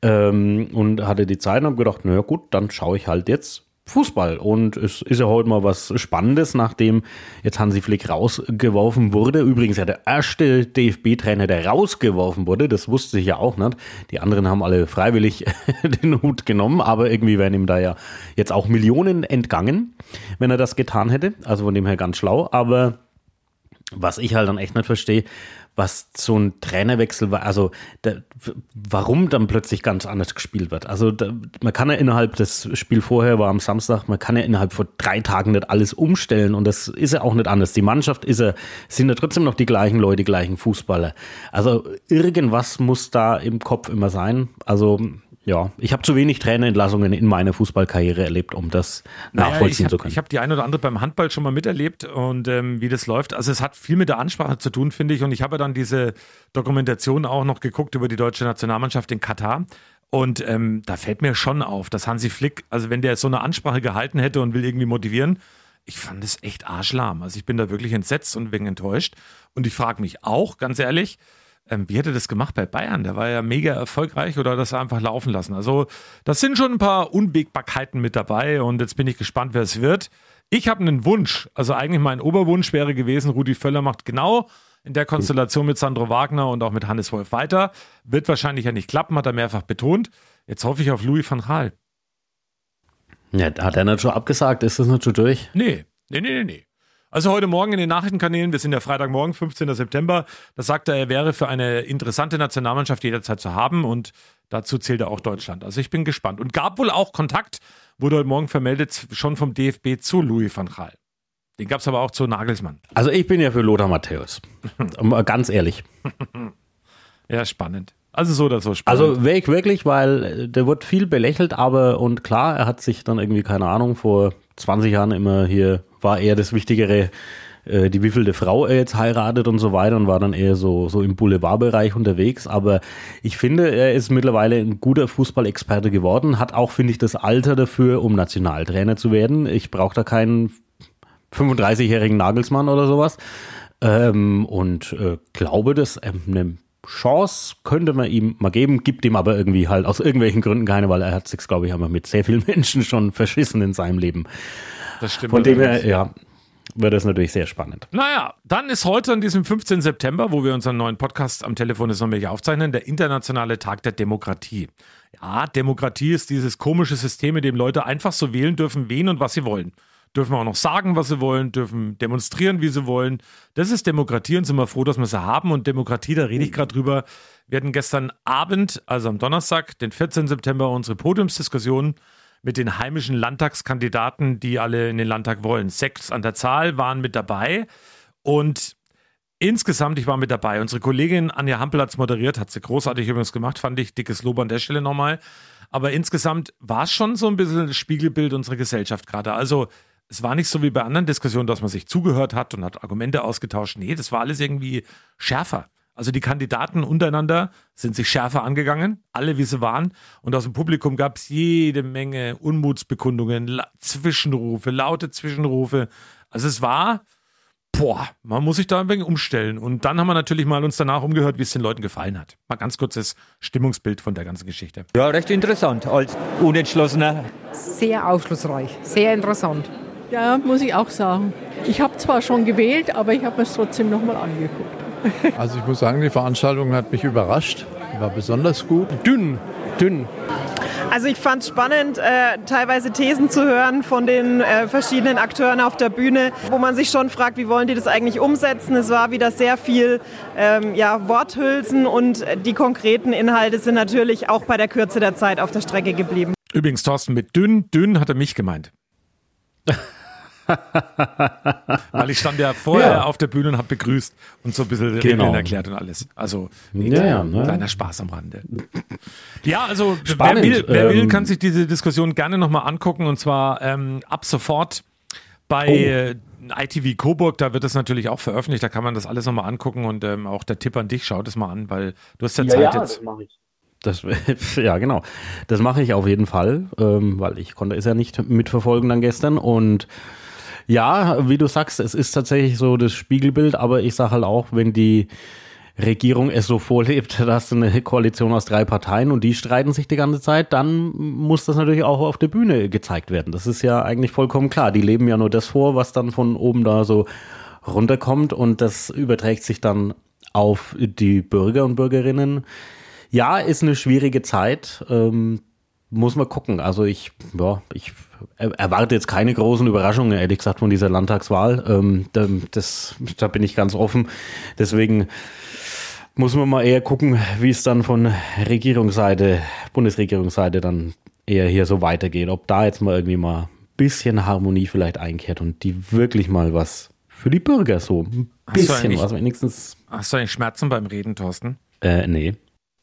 ähm, 0.00 0.68
und 0.72 1.06
hatte 1.06 1.26
die 1.26 1.36
Zeit 1.38 1.60
und 1.60 1.66
habe 1.66 1.76
gedacht, 1.76 2.00
na 2.04 2.20
gut, 2.22 2.44
dann 2.50 2.70
schaue 2.70 2.96
ich 2.96 3.08
halt 3.08 3.28
jetzt 3.28 3.65
Fußball. 3.88 4.38
Und 4.38 4.76
es 4.76 5.00
ist 5.00 5.20
ja 5.20 5.26
heute 5.26 5.48
mal 5.48 5.62
was 5.62 5.92
Spannendes, 5.96 6.54
nachdem 6.54 7.02
jetzt 7.44 7.60
Hansi 7.60 7.80
Flick 7.80 8.08
rausgeworfen 8.08 9.12
wurde. 9.12 9.40
Übrigens 9.40 9.76
ja 9.76 9.84
der 9.84 10.00
erste 10.06 10.66
DFB-Trainer, 10.66 11.46
der 11.46 11.66
rausgeworfen 11.66 12.48
wurde. 12.48 12.68
Das 12.68 12.88
wusste 12.88 13.20
ich 13.20 13.26
ja 13.26 13.36
auch 13.36 13.56
nicht. 13.56 13.76
Die 14.10 14.18
anderen 14.18 14.48
haben 14.48 14.64
alle 14.64 14.88
freiwillig 14.88 15.44
den 16.02 16.20
Hut 16.20 16.46
genommen, 16.46 16.80
aber 16.80 17.10
irgendwie 17.10 17.38
wären 17.38 17.54
ihm 17.54 17.66
da 17.66 17.78
ja 17.78 17.94
jetzt 18.36 18.52
auch 18.52 18.66
Millionen 18.66 19.22
entgangen, 19.22 19.94
wenn 20.40 20.50
er 20.50 20.56
das 20.56 20.74
getan 20.74 21.08
hätte. 21.08 21.34
Also 21.44 21.64
von 21.64 21.74
dem 21.74 21.86
her 21.86 21.96
ganz 21.96 22.16
schlau. 22.16 22.48
Aber 22.50 22.98
was 23.92 24.18
ich 24.18 24.34
halt 24.34 24.48
dann 24.48 24.58
echt 24.58 24.74
nicht 24.74 24.86
verstehe, 24.86 25.22
was 25.76 26.08
so 26.16 26.38
ein 26.38 26.54
Trainerwechsel 26.60 27.30
war, 27.30 27.42
also 27.42 27.70
w- 28.02 28.52
warum 28.74 29.28
dann 29.28 29.46
plötzlich 29.46 29.82
ganz 29.82 30.06
anders 30.06 30.34
gespielt 30.34 30.70
wird. 30.70 30.86
Also 30.86 31.10
da, 31.10 31.32
man 31.62 31.72
kann 31.72 31.90
ja 31.90 31.96
innerhalb 31.96 32.36
des 32.36 32.68
Spiel 32.72 33.02
vorher 33.02 33.38
war 33.38 33.50
am 33.50 33.60
Samstag, 33.60 34.08
man 34.08 34.18
kann 34.18 34.36
ja 34.36 34.42
innerhalb 34.42 34.72
von 34.72 34.88
drei 34.96 35.20
Tagen 35.20 35.52
nicht 35.52 35.68
alles 35.68 35.92
umstellen 35.92 36.54
und 36.54 36.64
das 36.64 36.88
ist 36.88 37.12
ja 37.12 37.20
auch 37.20 37.34
nicht 37.34 37.46
anders. 37.46 37.74
Die 37.74 37.82
Mannschaft 37.82 38.24
ist 38.24 38.40
ja, 38.40 38.54
sind 38.88 39.10
ja 39.10 39.14
trotzdem 39.14 39.44
noch 39.44 39.54
die 39.54 39.66
gleichen 39.66 39.98
Leute, 39.98 40.16
die 40.16 40.24
gleichen 40.24 40.56
Fußballer. 40.56 41.14
Also 41.52 41.84
irgendwas 42.08 42.78
muss 42.78 43.10
da 43.10 43.36
im 43.36 43.58
Kopf 43.58 43.88
immer 43.90 44.08
sein. 44.08 44.48
Also 44.64 44.98
ja, 45.46 45.70
ich 45.78 45.92
habe 45.92 46.02
zu 46.02 46.16
wenig 46.16 46.40
Trainerentlassungen 46.40 47.12
in 47.12 47.24
meiner 47.24 47.52
Fußballkarriere 47.52 48.24
erlebt, 48.24 48.52
um 48.52 48.68
das 48.68 49.04
Naja, 49.32 49.50
nachvollziehen 49.50 49.86
ich 49.86 49.90
zu 49.90 49.94
hab, 49.94 50.00
können. 50.02 50.10
Ich 50.10 50.18
habe 50.18 50.28
die 50.28 50.40
ein 50.40 50.50
oder 50.50 50.64
andere 50.64 50.80
beim 50.80 51.00
Handball 51.00 51.30
schon 51.30 51.44
mal 51.44 51.52
miterlebt 51.52 52.02
und 52.02 52.48
ähm, 52.48 52.80
wie 52.80 52.88
das 52.88 53.06
läuft. 53.06 53.32
Also 53.32 53.52
es 53.52 53.60
hat 53.60 53.76
viel 53.76 53.94
mit 53.94 54.08
der 54.08 54.18
Ansprache 54.18 54.58
zu 54.58 54.70
tun, 54.70 54.90
finde 54.90 55.14
ich. 55.14 55.22
Und 55.22 55.30
ich 55.30 55.42
habe 55.42 55.56
dann 55.56 55.72
diese 55.72 56.14
Dokumentation 56.52 57.24
auch 57.24 57.44
noch 57.44 57.60
geguckt 57.60 57.94
über 57.94 58.08
die 58.08 58.16
deutsche 58.16 58.42
Nationalmannschaft 58.42 59.12
in 59.12 59.20
Katar. 59.20 59.66
Und 60.10 60.44
ähm, 60.48 60.82
da 60.84 60.96
fällt 60.96 61.22
mir 61.22 61.36
schon 61.36 61.62
auf, 61.62 61.90
dass 61.90 62.08
Hansi 62.08 62.28
Flick, 62.28 62.64
also 62.68 62.90
wenn 62.90 63.00
der 63.00 63.14
so 63.14 63.28
eine 63.28 63.40
Ansprache 63.40 63.80
gehalten 63.80 64.18
hätte 64.18 64.40
und 64.40 64.52
will 64.52 64.64
irgendwie 64.64 64.86
motivieren, 64.86 65.38
ich 65.84 65.96
fand 65.96 66.24
es 66.24 66.42
echt 66.42 66.66
arschlahm. 66.66 67.22
Also 67.22 67.38
ich 67.38 67.44
bin 67.44 67.56
da 67.56 67.70
wirklich 67.70 67.92
entsetzt 67.92 68.36
und 68.36 68.50
wegen 68.50 68.66
enttäuscht. 68.66 69.14
Und 69.54 69.64
ich 69.64 69.74
frage 69.74 70.02
mich 70.02 70.24
auch, 70.24 70.58
ganz 70.58 70.80
ehrlich, 70.80 71.18
ähm, 71.68 71.88
wie 71.88 71.96
hätte 71.96 72.12
das 72.12 72.28
gemacht 72.28 72.54
bei 72.54 72.66
Bayern? 72.66 73.04
Der 73.04 73.16
war 73.16 73.28
ja 73.28 73.42
mega 73.42 73.74
erfolgreich 73.74 74.38
oder 74.38 74.52
hat 74.52 74.58
das 74.58 74.72
einfach 74.72 75.00
laufen 75.00 75.32
lassen? 75.32 75.54
Also, 75.54 75.86
das 76.24 76.40
sind 76.40 76.56
schon 76.56 76.72
ein 76.72 76.78
paar 76.78 77.12
Unwägbarkeiten 77.12 78.00
mit 78.00 78.16
dabei 78.16 78.62
und 78.62 78.80
jetzt 78.80 78.96
bin 78.96 79.06
ich 79.06 79.18
gespannt, 79.18 79.54
wer 79.54 79.62
es 79.62 79.80
wird. 79.80 80.10
Ich 80.48 80.68
habe 80.68 80.80
einen 80.80 81.04
Wunsch. 81.04 81.48
Also, 81.54 81.74
eigentlich 81.74 82.00
mein 82.00 82.20
Oberwunsch 82.20 82.72
wäre 82.72 82.94
gewesen, 82.94 83.30
Rudi 83.30 83.54
Völler 83.54 83.82
macht 83.82 84.04
genau 84.04 84.48
in 84.84 84.92
der 84.92 85.04
Konstellation 85.04 85.66
mit 85.66 85.78
Sandro 85.78 86.08
Wagner 86.08 86.48
und 86.48 86.62
auch 86.62 86.70
mit 86.70 86.86
Hannes 86.86 87.10
Wolf 87.12 87.32
weiter. 87.32 87.72
Wird 88.04 88.28
wahrscheinlich 88.28 88.64
ja 88.64 88.72
nicht 88.72 88.88
klappen, 88.88 89.16
hat 89.18 89.26
er 89.26 89.32
mehrfach 89.32 89.62
betont. 89.62 90.10
Jetzt 90.46 90.64
hoffe 90.64 90.82
ich 90.82 90.92
auf 90.92 91.02
Louis 91.02 91.28
van 91.28 91.40
Gaal. 91.40 91.72
Ja, 93.32 93.46
hat 93.46 93.76
er 93.76 93.84
nicht 93.84 94.00
schon 94.00 94.12
abgesagt? 94.12 94.62
Ist 94.62 94.78
das 94.78 94.86
nicht 94.86 95.02
schon 95.02 95.14
durch? 95.14 95.50
Nee, 95.54 95.84
nee, 96.08 96.20
nee, 96.20 96.34
nee, 96.34 96.44
nee. 96.44 96.65
Also 97.16 97.30
heute 97.30 97.46
Morgen 97.46 97.72
in 97.72 97.78
den 97.78 97.88
Nachrichtenkanälen, 97.88 98.52
wir 98.52 98.58
sind 98.58 98.72
ja 98.72 98.80
Freitagmorgen, 98.80 99.32
15. 99.32 99.74
September, 99.74 100.26
da 100.54 100.62
sagt 100.62 100.86
er, 100.88 100.96
er 100.96 101.08
wäre 101.08 101.32
für 101.32 101.48
eine 101.48 101.80
interessante 101.80 102.36
Nationalmannschaft 102.36 103.02
jederzeit 103.04 103.40
zu 103.40 103.54
haben 103.54 103.86
und 103.86 104.12
dazu 104.50 104.76
zählt 104.76 105.00
er 105.00 105.10
auch 105.10 105.20
Deutschland. 105.20 105.64
Also 105.64 105.80
ich 105.80 105.88
bin 105.88 106.04
gespannt. 106.04 106.42
Und 106.42 106.52
gab 106.52 106.78
wohl 106.78 106.90
auch 106.90 107.14
Kontakt, 107.14 107.60
wurde 107.96 108.16
heute 108.16 108.28
Morgen 108.28 108.48
vermeldet, 108.48 109.06
schon 109.12 109.36
vom 109.36 109.54
DFB 109.54 109.98
zu 109.98 110.20
Louis 110.20 110.54
van 110.54 110.66
Gaal. 110.66 110.92
Den 111.58 111.68
gab 111.68 111.80
es 111.80 111.88
aber 111.88 112.00
auch 112.00 112.10
zu 112.10 112.26
Nagelsmann. 112.26 112.80
Also 112.92 113.08
ich 113.08 113.26
bin 113.26 113.40
ja 113.40 113.50
für 113.50 113.62
Lothar 113.62 113.88
Matthäus. 113.88 114.42
Ganz 115.24 115.48
ehrlich. 115.48 115.84
Ja, 117.28 117.44
spannend. 117.44 117.92
Also 118.12 118.32
so 118.32 118.44
oder 118.44 118.60
so 118.60 118.74
spannend. 118.74 119.00
Also 119.00 119.24
wäre 119.24 119.36
ich 119.36 119.48
wirklich, 119.48 119.84
weil 119.84 120.22
äh, 120.22 120.48
der 120.48 120.66
wird 120.66 120.84
viel 120.84 121.06
belächelt, 121.06 121.52
aber 121.52 121.98
und 122.00 122.22
klar, 122.22 122.56
er 122.56 122.66
hat 122.66 122.80
sich 122.80 123.02
dann 123.02 123.18
irgendwie, 123.18 123.42
keine 123.42 123.66
Ahnung, 123.66 123.96
vor 123.96 124.32
20 124.56 124.92
Jahren 124.92 125.10
immer 125.10 125.44
hier, 125.44 125.82
war 126.06 126.20
eher 126.20 126.36
das 126.36 126.52
Wichtigere, 126.52 127.10
äh, 127.64 127.90
die 127.90 128.02
wievielte 128.02 128.32
Frau 128.32 128.64
er 128.64 128.76
jetzt 128.76 128.94
heiratet 128.94 129.48
und 129.48 129.58
so 129.58 129.72
weiter 129.72 129.96
und 129.96 130.06
war 130.06 130.20
dann 130.20 130.32
eher 130.32 130.54
so, 130.54 130.88
so 130.88 131.02
im 131.02 131.16
Boulevardbereich 131.16 131.96
unterwegs. 131.96 132.46
Aber 132.46 132.80
ich 133.22 133.36
finde, 133.36 133.74
er 133.74 133.92
ist 133.92 134.10
mittlerweile 134.10 134.56
ein 134.56 134.80
guter 134.80 135.08
Fußballexperte 135.08 135.90
geworden, 135.90 136.38
hat 136.38 136.54
auch, 136.54 136.70
finde 136.70 136.92
ich, 136.92 136.98
das 136.98 137.16
Alter 137.16 137.56
dafür, 137.56 138.02
um 138.02 138.14
Nationaltrainer 138.14 138.96
zu 138.96 139.10
werden. 139.10 139.46
Ich 139.46 139.70
brauche 139.72 139.94
da 139.94 140.04
keinen 140.04 140.52
35-jährigen 141.34 142.16
Nagelsmann 142.16 142.68
oder 142.68 142.86
sowas. 142.86 143.18
Ähm, 143.80 144.46
und 144.46 144.92
äh, 144.94 145.18
glaube, 145.32 145.74
dass 145.74 146.00
ähm, 146.02 146.22
eine 146.28 146.56
Chance 146.86 147.56
könnte 147.64 147.92
man 147.92 148.10
ihm 148.10 148.36
mal 148.38 148.50
geben, 148.50 148.84
gibt 148.84 149.04
ihm 149.04 149.16
aber 149.16 149.36
irgendwie 149.36 149.68
halt 149.68 149.86
aus 149.86 150.00
irgendwelchen 150.00 150.40
Gründen 150.40 150.64
keine, 150.64 150.88
weil 150.88 151.02
er 151.02 151.12
hat 151.12 151.26
sich, 151.28 151.40
glaube 151.46 151.66
ich, 151.66 151.74
einmal 151.74 151.88
mit 151.88 152.06
sehr 152.06 152.24
vielen 152.24 152.44
Menschen 152.46 152.84
schon 152.84 153.12
verschissen 153.12 153.60
in 153.60 153.74
seinem 153.74 153.98
Leben. 153.98 154.24
Das 155.00 155.14
stimmt. 155.14 155.30
Von 155.30 155.42
dem 155.42 155.58
her, 155.58 155.84
ja, 155.86 156.14
wird 156.74 156.92
das 156.92 157.04
natürlich 157.04 157.32
sehr 157.32 157.46
spannend. 157.46 157.88
Naja, 157.92 158.34
dann 158.44 158.68
ist 158.68 158.84
heute 158.84 159.12
an 159.12 159.20
diesem 159.20 159.44
15. 159.44 159.80
September, 159.80 160.32
wo 160.32 160.44
wir 160.44 160.52
unseren 160.52 160.76
neuen 160.76 160.96
Podcast 160.96 161.44
am 161.44 161.54
Telefon 161.54 161.88
des 161.88 161.98
Sommerlich 161.98 162.26
aufzeichnen, 162.26 162.72
der 162.72 162.86
internationale 162.86 163.58
Tag 163.58 163.82
der 163.82 163.92
Demokratie. 163.92 164.68
Ja, 165.20 165.46
Demokratie 165.46 166.12
ist 166.12 166.30
dieses 166.30 166.58
komische 166.58 166.96
System, 166.96 167.36
in 167.36 167.42
dem 167.42 167.56
Leute 167.56 167.86
einfach 167.86 168.12
so 168.12 168.34
wählen 168.34 168.56
dürfen, 168.56 168.88
wen 168.90 169.08
und 169.08 169.20
was 169.20 169.34
sie 169.34 169.44
wollen. 169.44 169.72
Dürfen 170.14 170.34
auch 170.34 170.44
noch 170.44 170.54
sagen, 170.54 170.96
was 170.96 171.08
sie 171.08 171.20
wollen, 171.20 171.52
dürfen 171.52 171.98
demonstrieren, 171.98 172.60
wie 172.60 172.68
sie 172.68 172.86
wollen. 172.86 173.22
Das 173.54 173.70
ist 173.70 173.86
Demokratie 173.86 174.36
und 174.36 174.44
sind 174.44 174.56
wir 174.56 174.66
froh, 174.66 174.84
dass 174.84 174.98
wir 174.98 175.06
sie 175.06 175.22
haben. 175.22 175.52
Und 175.52 175.66
Demokratie, 175.66 176.14
da 176.14 176.24
rede 176.24 176.44
ich 176.44 176.52
gerade 176.52 176.72
drüber. 176.74 177.04
Wir 177.48 177.58
hatten 177.58 177.72
gestern 177.72 178.12
Abend, 178.24 178.82
also 178.86 179.08
am 179.08 179.18
Donnerstag, 179.18 179.78
den 179.78 179.92
14. 179.92 180.26
September, 180.26 180.70
unsere 180.70 180.96
Podiumsdiskussion 180.96 181.94
mit 182.42 182.56
den 182.56 182.78
heimischen 182.78 183.16
Landtagskandidaten, 183.16 184.40
die 184.40 184.58
alle 184.58 184.90
in 184.90 184.98
den 184.98 185.08
Landtag 185.08 185.42
wollen. 185.42 185.68
Sechs 185.68 186.10
an 186.10 186.22
der 186.22 186.34
Zahl 186.34 186.76
waren 186.76 187.00
mit 187.00 187.16
dabei 187.16 187.66
und 188.22 188.76
insgesamt, 189.38 189.98
ich 189.98 190.06
war 190.06 190.16
mit 190.16 190.30
dabei. 190.30 190.60
Unsere 190.60 190.80
Kollegin 190.80 191.30
Anja 191.30 191.58
Hampel 191.58 191.80
hat 191.80 191.90
es 191.90 191.98
moderiert, 191.98 192.38
hat 192.38 192.50
sie 192.50 192.60
großartig 192.60 193.08
übrigens 193.08 193.32
gemacht, 193.32 193.58
fand 193.58 193.78
ich 193.78 193.94
dickes 193.94 194.22
Lob 194.22 194.38
an 194.38 194.48
der 194.48 194.58
Stelle 194.58 194.80
nochmal. 194.80 195.18
Aber 195.70 195.92
insgesamt 195.92 196.54
war 196.60 196.84
es 196.84 196.92
schon 196.92 197.16
so 197.16 197.26
ein 197.26 197.36
bisschen 197.36 197.74
Spiegelbild 197.74 198.32
unserer 198.32 198.56
Gesellschaft 198.56 199.06
gerade. 199.06 199.32
Also 199.32 199.68
es 200.08 200.22
war 200.22 200.34
nicht 200.34 200.48
so 200.48 200.62
wie 200.62 200.70
bei 200.70 200.82
anderen 200.82 201.06
Diskussionen, 201.06 201.46
dass 201.46 201.60
man 201.60 201.68
sich 201.68 201.86
zugehört 201.86 202.34
hat 202.34 202.54
und 202.54 202.64
hat 202.64 202.82
Argumente 202.82 203.24
ausgetauscht. 203.24 203.76
Nee, 203.76 203.94
das 203.94 204.12
war 204.12 204.20
alles 204.20 204.40
irgendwie 204.40 204.84
schärfer. 205.18 205.68
Also 205.96 206.10
die 206.10 206.20
Kandidaten 206.20 206.84
untereinander 206.84 207.50
sind 207.74 207.96
sich 207.96 208.08
schärfer 208.08 208.44
angegangen, 208.44 209.02
alle 209.12 209.38
wie 209.38 209.44
sie 209.44 209.62
waren. 209.62 209.92
Und 210.20 210.34
aus 210.34 210.44
dem 210.44 210.52
Publikum 210.52 210.96
gab 210.96 211.16
es 211.16 211.30
jede 211.30 211.82
Menge 211.82 212.36
Unmutsbekundungen, 212.36 213.48
La 213.48 213.68
Zwischenrufe, 213.80 214.70
laute 214.70 215.10
Zwischenrufe. 215.10 215.88
Also 216.28 216.48
es 216.48 216.60
war, 216.60 217.00
boah, 217.72 218.08
man 218.22 218.44
muss 218.44 218.56
sich 218.56 218.66
da 218.66 218.80
ein 218.80 218.90
wenig 218.90 219.06
umstellen. 219.06 219.56
Und 219.56 219.86
dann 219.86 219.98
haben 219.98 220.06
wir 220.06 220.12
natürlich 220.12 220.44
mal 220.44 220.62
uns 220.64 220.76
danach 220.76 221.02
umgehört, 221.02 221.38
wie 221.38 221.42
es 221.42 221.52
den 221.52 221.62
Leuten 221.62 221.80
gefallen 221.80 222.20
hat. 222.20 222.36
Mal 222.46 222.56
ganz 222.56 222.76
kurzes 222.76 223.14
Stimmungsbild 223.40 224.02
von 224.02 224.12
der 224.12 224.26
ganzen 224.26 224.44
Geschichte. 224.44 224.84
Ja, 224.94 225.08
recht 225.08 225.30
interessant 225.30 225.86
als 225.86 226.14
Unentschlossener. 226.42 227.24
Sehr 227.52 228.06
aufschlussreich, 228.06 228.76
sehr 228.82 229.14
interessant. 229.14 229.70
Ja, 230.10 230.36
muss 230.36 230.60
ich 230.60 230.74
auch 230.74 230.90
sagen. 230.90 231.32
Ich 231.66 231.80
habe 231.80 231.96
zwar 231.96 232.20
schon 232.20 232.44
gewählt, 232.44 232.94
aber 232.94 233.14
ich 233.14 233.24
habe 233.24 233.40
es 233.40 233.54
trotzdem 233.54 233.88
nochmal 233.88 234.16
angeguckt. 234.16 234.85
Also 235.38 235.58
ich 235.58 235.66
muss 235.66 235.80
sagen, 235.80 236.00
die 236.00 236.10
Veranstaltung 236.10 236.72
hat 236.74 236.92
mich 236.92 237.04
überrascht. 237.04 237.66
War 237.98 238.10
besonders 238.10 238.66
gut. 238.66 238.88
Dünn, 239.06 239.38
dünn. 239.80 240.06
Also 240.90 241.08
ich 241.08 241.16
fand 241.16 241.42
es 241.42 241.48
spannend, 241.48 241.98
äh, 241.98 242.38
teilweise 242.46 242.90
Thesen 242.90 243.28
zu 243.28 243.44
hören 243.44 243.82
von 243.82 244.06
den 244.06 244.40
äh, 244.40 244.68
verschiedenen 244.68 245.18
Akteuren 245.18 245.60
auf 245.60 245.76
der 245.76 245.88
Bühne, 245.88 246.32
wo 246.50 246.58
man 246.58 246.74
sich 246.74 246.90
schon 246.90 247.10
fragt, 247.10 247.36
wie 247.36 247.48
wollen 247.48 247.66
die 247.66 247.74
das 247.74 247.86
eigentlich 247.86 248.20
umsetzen. 248.20 248.76
Es 248.76 248.88
war 248.88 249.10
wieder 249.10 249.30
sehr 249.30 249.56
viel 249.56 250.00
ähm, 250.36 250.74
ja, 250.74 251.08
Worthülsen 251.08 251.86
und 251.86 252.24
die 252.44 252.52
konkreten 252.52 253.12
Inhalte 253.12 253.58
sind 253.58 253.74
natürlich 253.74 254.28
auch 254.28 254.44
bei 254.44 254.56
der 254.56 254.68
Kürze 254.68 255.00
der 255.00 255.16
Zeit 255.16 255.40
auf 255.40 255.50
der 255.50 255.60
Strecke 255.60 255.92
geblieben. 255.92 256.34
Übrigens, 256.52 256.82
Thorsten, 256.82 257.14
mit 257.14 257.34
dünn, 257.34 257.70
dünn 257.70 258.00
hat 258.00 258.08
er 258.08 258.14
mich 258.14 258.34
gemeint. 258.34 258.72
Weil 261.92 262.10
ich 262.10 262.18
stand 262.18 262.38
ja 262.38 262.52
vorher 262.52 262.88
Ja. 262.88 263.02
auf 263.04 263.18
der 263.18 263.26
Bühne 263.26 263.48
und 263.50 263.56
habe 263.58 263.68
begrüßt 263.68 264.14
und 264.44 264.54
so 264.54 264.62
ein 264.62 264.68
bisschen 264.68 264.98
Genau. 265.00 265.24
Regeln 265.24 265.34
erklärt 265.34 265.68
und 265.68 265.74
alles. 265.74 266.08
Also 266.14 266.48
Ja, 266.72 267.04
ja, 267.04 267.24
ne? 267.24 267.42
kleiner 267.42 267.68
Spaß 267.68 268.00
am 268.02 268.10
Rande. 268.10 268.42
Ja, 269.44 269.64
also 269.66 269.98
wer 270.04 270.12
Spannend, 270.12 270.44
will, 270.44 270.64
wer 270.68 270.88
will, 270.90 270.98
ähm, 271.00 271.08
kann 271.08 271.26
sich 271.26 271.38
diese 271.38 271.66
Diskussion 271.66 272.14
gerne 272.14 272.38
nochmal 272.38 272.66
angucken 272.66 273.06
und 273.06 273.18
zwar 273.18 273.60
ähm, 273.62 274.00
ab 274.08 274.24
sofort 274.24 274.84
bei 275.48 275.66
äh, 275.68 276.14
ITV 276.60 276.96
Coburg, 276.96 277.38
da 277.38 277.52
wird 277.52 277.64
es 277.64 277.74
natürlich 277.74 278.08
auch 278.08 278.20
veröffentlicht, 278.20 278.62
da 278.62 278.68
kann 278.68 278.84
man 278.84 278.94
das 278.94 279.06
alles 279.06 279.26
nochmal 279.26 279.48
angucken 279.48 279.84
und 279.84 280.04
ähm, 280.04 280.26
auch 280.26 280.44
der 280.44 280.58
Tipp 280.58 280.76
an 280.76 280.88
dich, 280.88 281.04
schau 281.06 281.22
das 281.22 281.36
mal 281.36 281.50
an, 281.50 281.70
weil 281.70 281.94
du 282.18 282.24
hast 282.24 282.36
ja, 282.38 282.46
Zeit 282.46 282.74
jetzt. 282.74 283.02
mache 283.02 283.24
ich. 283.24 283.38
Das, 283.82 284.02
ja, 284.56 284.78
genau. 284.78 285.02
Das 285.46 285.60
mache 285.60 285.82
ich 285.82 285.92
auf 285.94 286.06
jeden 286.08 286.26
Fall, 286.26 286.66
ähm, 286.78 287.20
weil 287.20 287.38
ich 287.38 287.54
konnte 287.54 287.76
es 287.76 287.84
ja 287.84 287.94
nicht 287.94 288.28
mitverfolgen 288.28 288.88
dann 288.88 289.00
gestern. 289.00 289.38
Und 289.38 289.86
ja, 290.66 291.28
wie 291.28 291.38
du 291.38 291.46
sagst, 291.46 291.80
es 291.80 291.94
ist 291.94 292.12
tatsächlich 292.12 292.58
so 292.58 292.76
das 292.76 292.92
Spiegelbild, 292.92 293.54
aber 293.54 293.82
ich 293.82 293.94
sage 293.94 294.12
halt 294.12 294.24
auch, 294.24 294.48
wenn 294.50 294.72
die 294.72 295.08
Regierung 295.78 296.30
es 296.30 296.46
so 296.46 296.58
vorlebt, 296.58 297.20
dass 297.26 297.52
eine 297.52 297.82
Koalition 297.82 298.32
aus 298.32 298.46
drei 298.46 298.64
Parteien 298.64 299.10
und 299.12 299.22
die 299.22 299.34
streiten 299.34 299.72
sich 299.72 299.88
die 299.88 299.96
ganze 299.96 300.20
Zeit, 300.20 300.52
dann 300.52 300.92
muss 300.96 301.44
das 301.44 301.56
natürlich 301.56 301.84
auch 301.84 302.00
auf 302.00 302.18
der 302.18 302.28
Bühne 302.28 302.68
gezeigt 302.68 303.10
werden. 303.10 303.32
Das 303.32 303.46
ist 303.46 303.62
ja 303.62 303.82
eigentlich 303.82 304.10
vollkommen 304.10 304.50
klar. 304.50 304.72
Die 304.72 304.80
leben 304.80 305.08
ja 305.08 305.16
nur 305.16 305.30
das 305.30 305.46
vor, 305.46 305.74
was 305.74 305.92
dann 305.92 306.10
von 306.10 306.36
oben 306.36 306.64
da 306.64 306.84
so 306.84 307.06
runterkommt 307.66 308.32
und 308.32 308.60
das 308.60 308.90
überträgt 308.90 309.42
sich 309.42 309.60
dann 309.60 309.94
auf 310.32 310.76
die 310.78 311.22
Bürger 311.22 311.64
und 311.64 311.76
Bürgerinnen. 311.76 312.44
Ja, 313.10 313.38
ist 313.38 313.62
eine 313.62 313.76
schwierige 313.76 314.22
Zeit. 314.22 314.84
Ähm, 314.88 315.40
muss 315.90 316.16
man 316.16 316.28
gucken. 316.28 316.60
Also 316.60 316.84
ich, 316.84 317.12
ja, 317.38 317.62
ich 317.72 317.92
er- 318.38 318.52
erwarte 318.58 318.94
jetzt 318.94 319.06
keine 319.08 319.32
großen 319.34 319.66
Überraschungen, 319.66 320.18
ehrlich 320.18 320.38
gesagt, 320.38 320.58
von 320.60 320.70
dieser 320.70 320.88
Landtagswahl. 320.88 321.64
Ähm, 321.68 322.06
da, 322.12 322.26
das, 322.50 322.96
da 323.16 323.28
bin 323.28 323.42
ich 323.42 323.54
ganz 323.54 323.74
offen. 323.74 324.08
Deswegen 324.58 325.08
muss 326.14 326.34
man 326.34 326.48
mal 326.48 326.62
eher 326.64 326.80
gucken, 326.80 327.18
wie 327.40 327.50
es 327.50 327.62
dann 327.62 327.82
von 327.82 328.12
Regierungsseite, 328.48 329.42
Bundesregierungsseite 329.72 330.60
dann 330.60 330.94
eher 331.26 331.48
hier 331.48 331.66
so 331.66 331.82
weitergeht. 331.82 332.28
Ob 332.28 332.46
da 332.46 332.64
jetzt 332.64 332.80
mal 332.80 332.96
irgendwie 332.96 333.16
mal 333.16 333.42
ein 333.42 333.48
bisschen 333.76 334.26
Harmonie 334.26 334.66
vielleicht 334.66 334.98
einkehrt 334.98 335.40
und 335.40 335.62
die 335.62 335.92
wirklich 335.92 336.28
mal 336.28 336.54
was 336.54 336.90
für 337.08 337.30
die 337.30 337.40
Bürger 337.40 337.80
so 337.80 338.02
ein 338.02 338.30
bisschen 338.52 338.98
was 338.98 339.14
wenigstens. 339.14 339.76
Hast 339.88 340.12
du 340.12 340.16
eigentlich 340.16 340.32
Schmerzen 340.32 340.68
beim 340.68 340.86
Reden, 340.86 341.14
Thorsten? 341.14 341.58
Äh, 341.80 342.06
nee. 342.06 342.34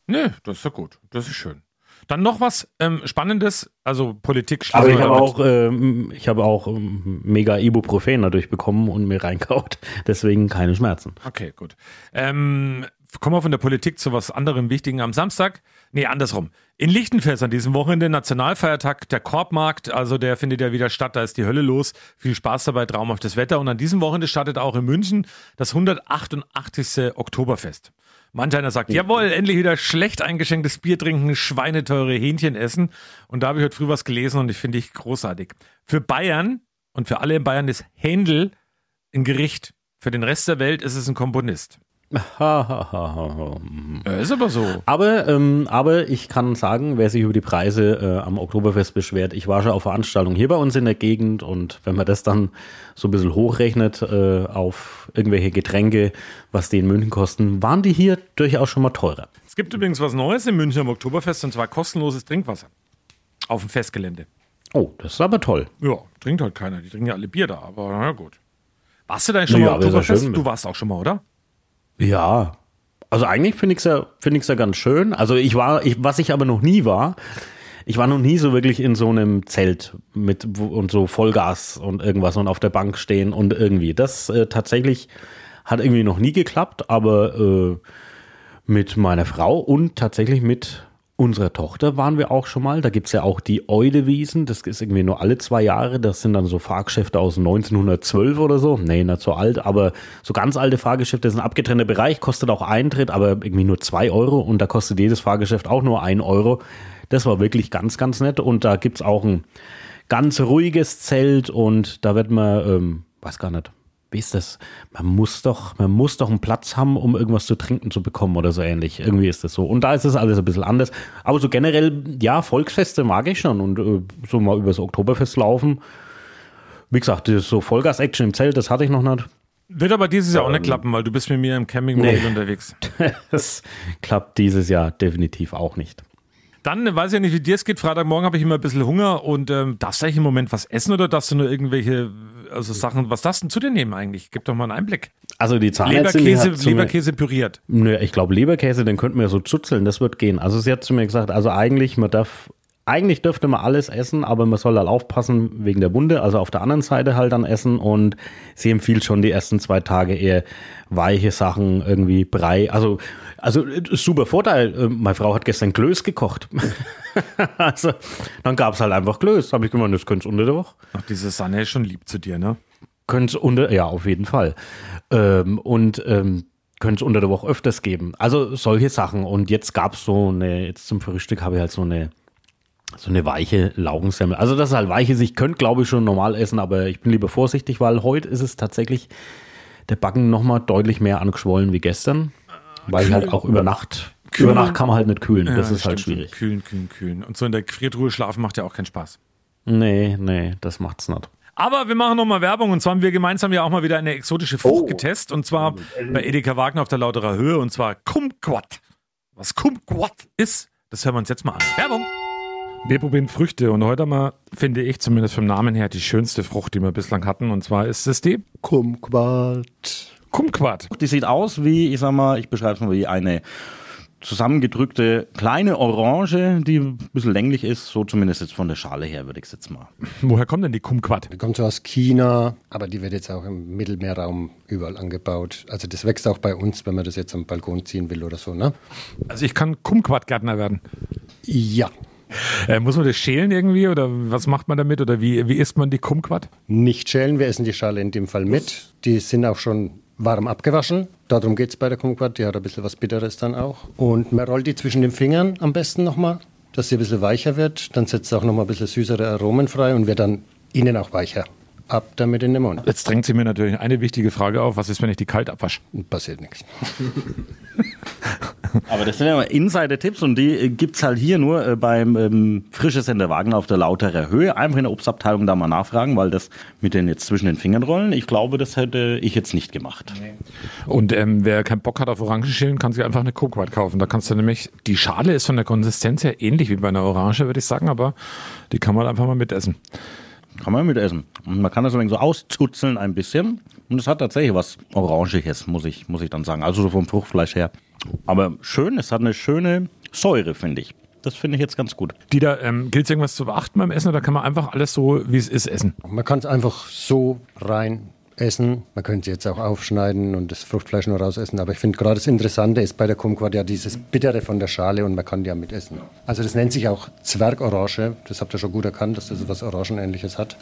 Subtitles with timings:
[0.08, 1.00] Nö, das ist ja gut.
[1.10, 1.62] Das ist schön.
[2.08, 4.66] Dann noch was ähm, Spannendes, also Politik.
[4.74, 9.06] Aber schließen ich habe auch, ähm, ich habe auch ähm, mega Ibuprofen dadurch bekommen und
[9.08, 9.78] mir reingehaut.
[10.08, 11.16] Deswegen keine Schmerzen.
[11.26, 11.76] Okay, gut.
[12.14, 12.86] Ähm,
[13.20, 15.62] kommen wir von der Politik zu was anderem Wichtigen am Samstag.
[15.92, 16.50] Nee, andersrum.
[16.78, 21.22] In Lichtenfels an diesem Wochenende Nationalfeiertag, der Korbmarkt, also der findet ja wieder statt, da
[21.22, 21.94] ist die Hölle los.
[22.18, 23.60] Viel Spaß dabei, traumhaftes Wetter.
[23.60, 27.16] Und an diesem Wochenende startet auch in München das 188.
[27.16, 27.92] Oktoberfest.
[28.36, 32.90] Manch einer sagt, jawohl, endlich wieder schlecht eingeschenktes Bier trinken, schweineteure Hähnchen essen.
[33.28, 35.54] Und da habe ich heute früh was gelesen und ich finde ich großartig.
[35.86, 36.62] Für Bayern
[36.94, 38.52] und für alle in Bayern ist Händel
[39.14, 39.76] ein Gericht.
[40.00, 41.80] Für den Rest der Welt ist es ein Komponist.
[42.40, 44.66] Ja, ist aber so.
[44.86, 49.34] Aber, ähm, aber ich kann sagen, wer sich über die Preise äh, am Oktoberfest beschwert,
[49.34, 52.24] ich war schon auf Veranstaltungen hier bei uns in der Gegend und wenn man das
[52.24, 52.50] dann
[52.96, 56.12] so ein bisschen hochrechnet äh, auf irgendwelche Getränke,
[56.52, 59.30] was die in München kosten, waren die hier durchaus schon mal teurer.
[59.48, 62.68] Es gibt übrigens was Neues in München am Oktoberfest und zwar kostenloses Trinkwasser.
[63.48, 64.28] Auf dem Festgelände.
[64.74, 65.68] Oh, das ist aber toll.
[65.82, 66.82] Ja, trinkt halt keiner.
[66.82, 68.40] Die trinken ja alle Bier da, aber na gut.
[69.08, 70.28] Warst du da schon Ja, mal ja Oktoberfest?
[70.34, 71.22] Du warst auch schon mal, oder?
[71.98, 72.54] Ja.
[73.10, 75.14] Also eigentlich finde ich es ja, finde ich's ja ganz schön.
[75.14, 77.16] Also ich war, ich, was ich aber noch nie war,
[77.86, 82.02] ich war noch nie so wirklich in so einem Zelt mit und so Vollgas und
[82.02, 83.94] irgendwas und auf der Bank stehen und irgendwie.
[83.94, 85.10] Das äh, tatsächlich
[85.66, 87.78] hat irgendwie noch nie geklappt, aber äh,
[88.66, 90.86] mit meiner Frau und tatsächlich mit
[91.24, 92.82] unserer Tochter waren wir auch schon mal.
[92.82, 94.46] Da gibt's ja auch die Eudewiesen.
[94.46, 96.00] Das ist irgendwie nur alle zwei Jahre.
[96.00, 98.78] Das sind dann so Fahrgeschäfte aus 1912 oder so.
[98.78, 101.28] Nee, nicht so alt, aber so ganz alte Fahrgeschäfte.
[101.28, 104.40] Ist ein abgetrennter Bereich, kostet auch Eintritt, aber irgendwie nur zwei Euro.
[104.42, 106.62] Und da kostet jedes Fahrgeschäft auch nur ein Euro.
[107.10, 108.40] Das war wirklich ganz, ganz nett.
[108.40, 109.44] Und da gibt's auch ein
[110.10, 113.72] ganz ruhiges Zelt und da wird man, ähm, weiß gar nicht,
[114.14, 114.60] wie ist das?
[114.92, 118.38] Man muss doch, man muss doch einen Platz haben, um irgendwas zu trinken zu bekommen
[118.38, 119.00] oder so ähnlich.
[119.00, 119.66] Irgendwie ist das so.
[119.66, 120.92] Und da ist es alles ein bisschen anders.
[121.24, 125.82] Aber so generell, ja, Volksfeste mag ich schon und äh, so mal übers Oktoberfest laufen.
[126.90, 129.28] Wie gesagt, das so Vollgas-Action im Zelt, das hatte ich noch nicht.
[129.70, 132.28] Wird aber dieses Jahr auch nicht klappen, weil du bist mit mir im Campingmobil Nee.
[132.28, 132.76] unterwegs.
[133.32, 133.64] Das
[134.02, 136.04] klappt dieses Jahr definitiv auch nicht.
[136.62, 137.80] Dann weiß ich ja nicht, wie dir es geht.
[137.80, 140.66] Freitagmorgen habe ich immer ein bisschen Hunger und ähm, darfst du eigentlich im Moment was
[140.66, 142.12] essen oder darfst du nur irgendwelche
[142.54, 144.32] also Sachen, was darfst du denn zu dir nehmen eigentlich?
[144.32, 145.12] Gib doch mal einen Einblick.
[145.38, 147.62] Also die Zahnärztin die Leberkäse, mir- Leberkäse püriert.
[147.68, 150.40] Nö, ich glaube Leberkäse, den könnten wir so zuzeln, das wird gehen.
[150.40, 152.50] Also sie hat zu mir gesagt, also eigentlich, man darf,
[152.86, 156.52] eigentlich dürfte man alles essen, aber man soll halt aufpassen wegen der Wunde, also auf
[156.52, 158.16] der anderen Seite halt dann essen und
[158.56, 160.44] sie empfiehlt schon die ersten zwei Tage eher
[160.90, 162.98] weiche Sachen, irgendwie Brei, also,
[163.44, 166.48] also äh, super Vorteil, Äh, meine Frau hat gestern Klöß gekocht.
[167.58, 167.92] also
[168.42, 170.76] dann gab es halt einfach Klöß, habe ich gemeint, das könnte unter der Woche.
[170.94, 172.56] Ach, diese Sanne ist schon lieb zu dir, ne?
[173.06, 174.56] Könnte es unter, ja, auf jeden Fall.
[175.12, 176.46] Ähm, und ähm,
[176.80, 178.14] könnte es unter der Woche öfters geben.
[178.18, 179.26] Also solche Sachen.
[179.26, 182.12] Und jetzt gab es so eine, jetzt zum Frühstück habe ich halt so eine,
[182.96, 184.38] so eine weiche Laugensemmel.
[184.38, 185.20] Also das ist halt weiches.
[185.20, 188.42] Ich könnte, glaube ich, schon normal essen, aber ich bin lieber vorsichtig, weil heute ist
[188.42, 189.10] es tatsächlich
[189.90, 192.32] der Backen nochmal deutlich mehr angeschwollen wie gestern.
[192.88, 195.46] Weil ich halt auch über Nacht, über Nacht kann man halt nicht kühlen.
[195.46, 196.18] das ist halt stimmt.
[196.18, 196.32] schwierig.
[196.32, 197.24] Kühlen, kühlen, kühlen.
[197.24, 199.20] Und so in der Gefriertruhe schlafen macht ja auch keinen Spaß.
[199.66, 201.30] Nee, nee, das macht's nicht.
[201.56, 204.14] Aber wir machen nochmal Werbung und zwar haben wir gemeinsam ja auch mal wieder eine
[204.14, 205.76] exotische Frucht getestet und zwar
[206.12, 208.80] bei Edeka Wagner auf der Lauterer Höhe und zwar Kumquat.
[209.36, 211.62] Was Kumquat ist, das hören wir uns jetzt mal an.
[211.76, 212.04] Werbung.
[212.86, 216.74] Wir probieren Früchte und heute mal, finde ich zumindest vom Namen her, die schönste Frucht,
[216.74, 217.50] die wir bislang hatten.
[217.50, 220.13] Und zwar ist es die Kumquat.
[220.34, 220.90] Kumquat.
[221.00, 223.42] Die sieht aus wie, ich sag mal, ich beschreibe es mal wie eine
[224.20, 229.28] zusammengedrückte kleine Orange, die ein bisschen länglich ist, so zumindest jetzt von der Schale her,
[229.28, 229.90] würde ich es jetzt mal.
[230.22, 231.30] Woher kommt denn die Kumquat?
[231.32, 235.66] Die kommt so aus China, aber die wird jetzt auch im Mittelmeerraum überall angebaut.
[235.70, 238.38] Also das wächst auch bei uns, wenn man das jetzt am Balkon ziehen will oder
[238.38, 238.74] so, ne?
[239.28, 240.82] Also ich kann Kumquat-Gärtner werden.
[241.46, 241.92] Ja.
[242.68, 245.78] Äh, muss man das schälen irgendwie oder was macht man damit oder wie, wie isst
[245.78, 246.50] man die Kumquat?
[246.66, 248.94] Nicht schälen, wir essen die Schale in dem Fall mit.
[249.06, 251.08] Die sind auch schon warm abgewaschen.
[251.28, 252.38] Darum geht es bei der Kumquat.
[252.38, 253.88] Die hat ein bisschen was Bitteres dann auch.
[253.98, 256.40] Und man rollt die zwischen den Fingern am besten nochmal,
[256.74, 257.96] dass sie ein bisschen weicher wird.
[257.96, 261.14] Dann setzt sie auch nochmal ein bisschen süßere Aromen frei und wird dann innen auch
[261.14, 261.46] weicher.
[261.88, 262.82] Ab damit in den Mund.
[262.86, 264.78] Jetzt drängt sie mir natürlich eine wichtige Frage auf.
[264.78, 265.82] Was ist, wenn ich die kalt abwasche?
[266.10, 266.64] Passiert nichts.
[268.90, 272.16] Aber das sind ja mal Insider-Tipps und die gibt es halt hier nur äh, beim
[272.16, 274.56] ähm, Frische Senderwagen auf der Lauterer Höhe.
[274.58, 276.50] Einfach in der Obstabteilung da mal nachfragen, weil das
[276.82, 280.14] mit den jetzt zwischen den Fingern rollen, ich glaube, das hätte ich jetzt nicht gemacht.
[280.88, 284.00] Und ähm, wer keinen Bock hat auf Orangenschälen, kann sich einfach eine Kumquat kaufen.
[284.00, 287.04] Da kannst du nämlich, die Schale ist von der Konsistenz her ähnlich wie bei einer
[287.04, 288.16] Orange, würde ich sagen, aber
[288.72, 289.76] die kann man einfach mal mitessen.
[290.62, 291.24] Kann man mitessen.
[291.46, 293.62] Und man kann das so auszuzeln ein bisschen.
[293.90, 296.64] Und es hat tatsächlich was Orangiges, muss ich, muss ich dann sagen.
[296.64, 297.72] Also so vom Fruchtfleisch her.
[298.26, 300.96] Aber schön, es hat eine schöne Säure, finde ich.
[301.22, 302.14] Das finde ich jetzt ganz gut.
[302.34, 304.94] Die da, ähm, gilt es irgendwas zu beachten beim Essen oder kann man einfach alles
[304.94, 305.96] so, wie es ist, essen?
[306.06, 308.84] Man kann es einfach so rein essen.
[308.96, 311.60] Man könnte sie jetzt auch aufschneiden und das Fruchtfleisch nur rausessen.
[311.60, 314.68] Aber ich finde gerade das Interessante ist bei der Kumquat ja dieses Bittere von der
[314.68, 316.00] Schale und man kann die ja mitessen.
[316.26, 318.16] Also das nennt sich auch Zwergorange.
[318.28, 320.58] Das habt ihr schon gut erkannt, dass das so was Orangenähnliches hat.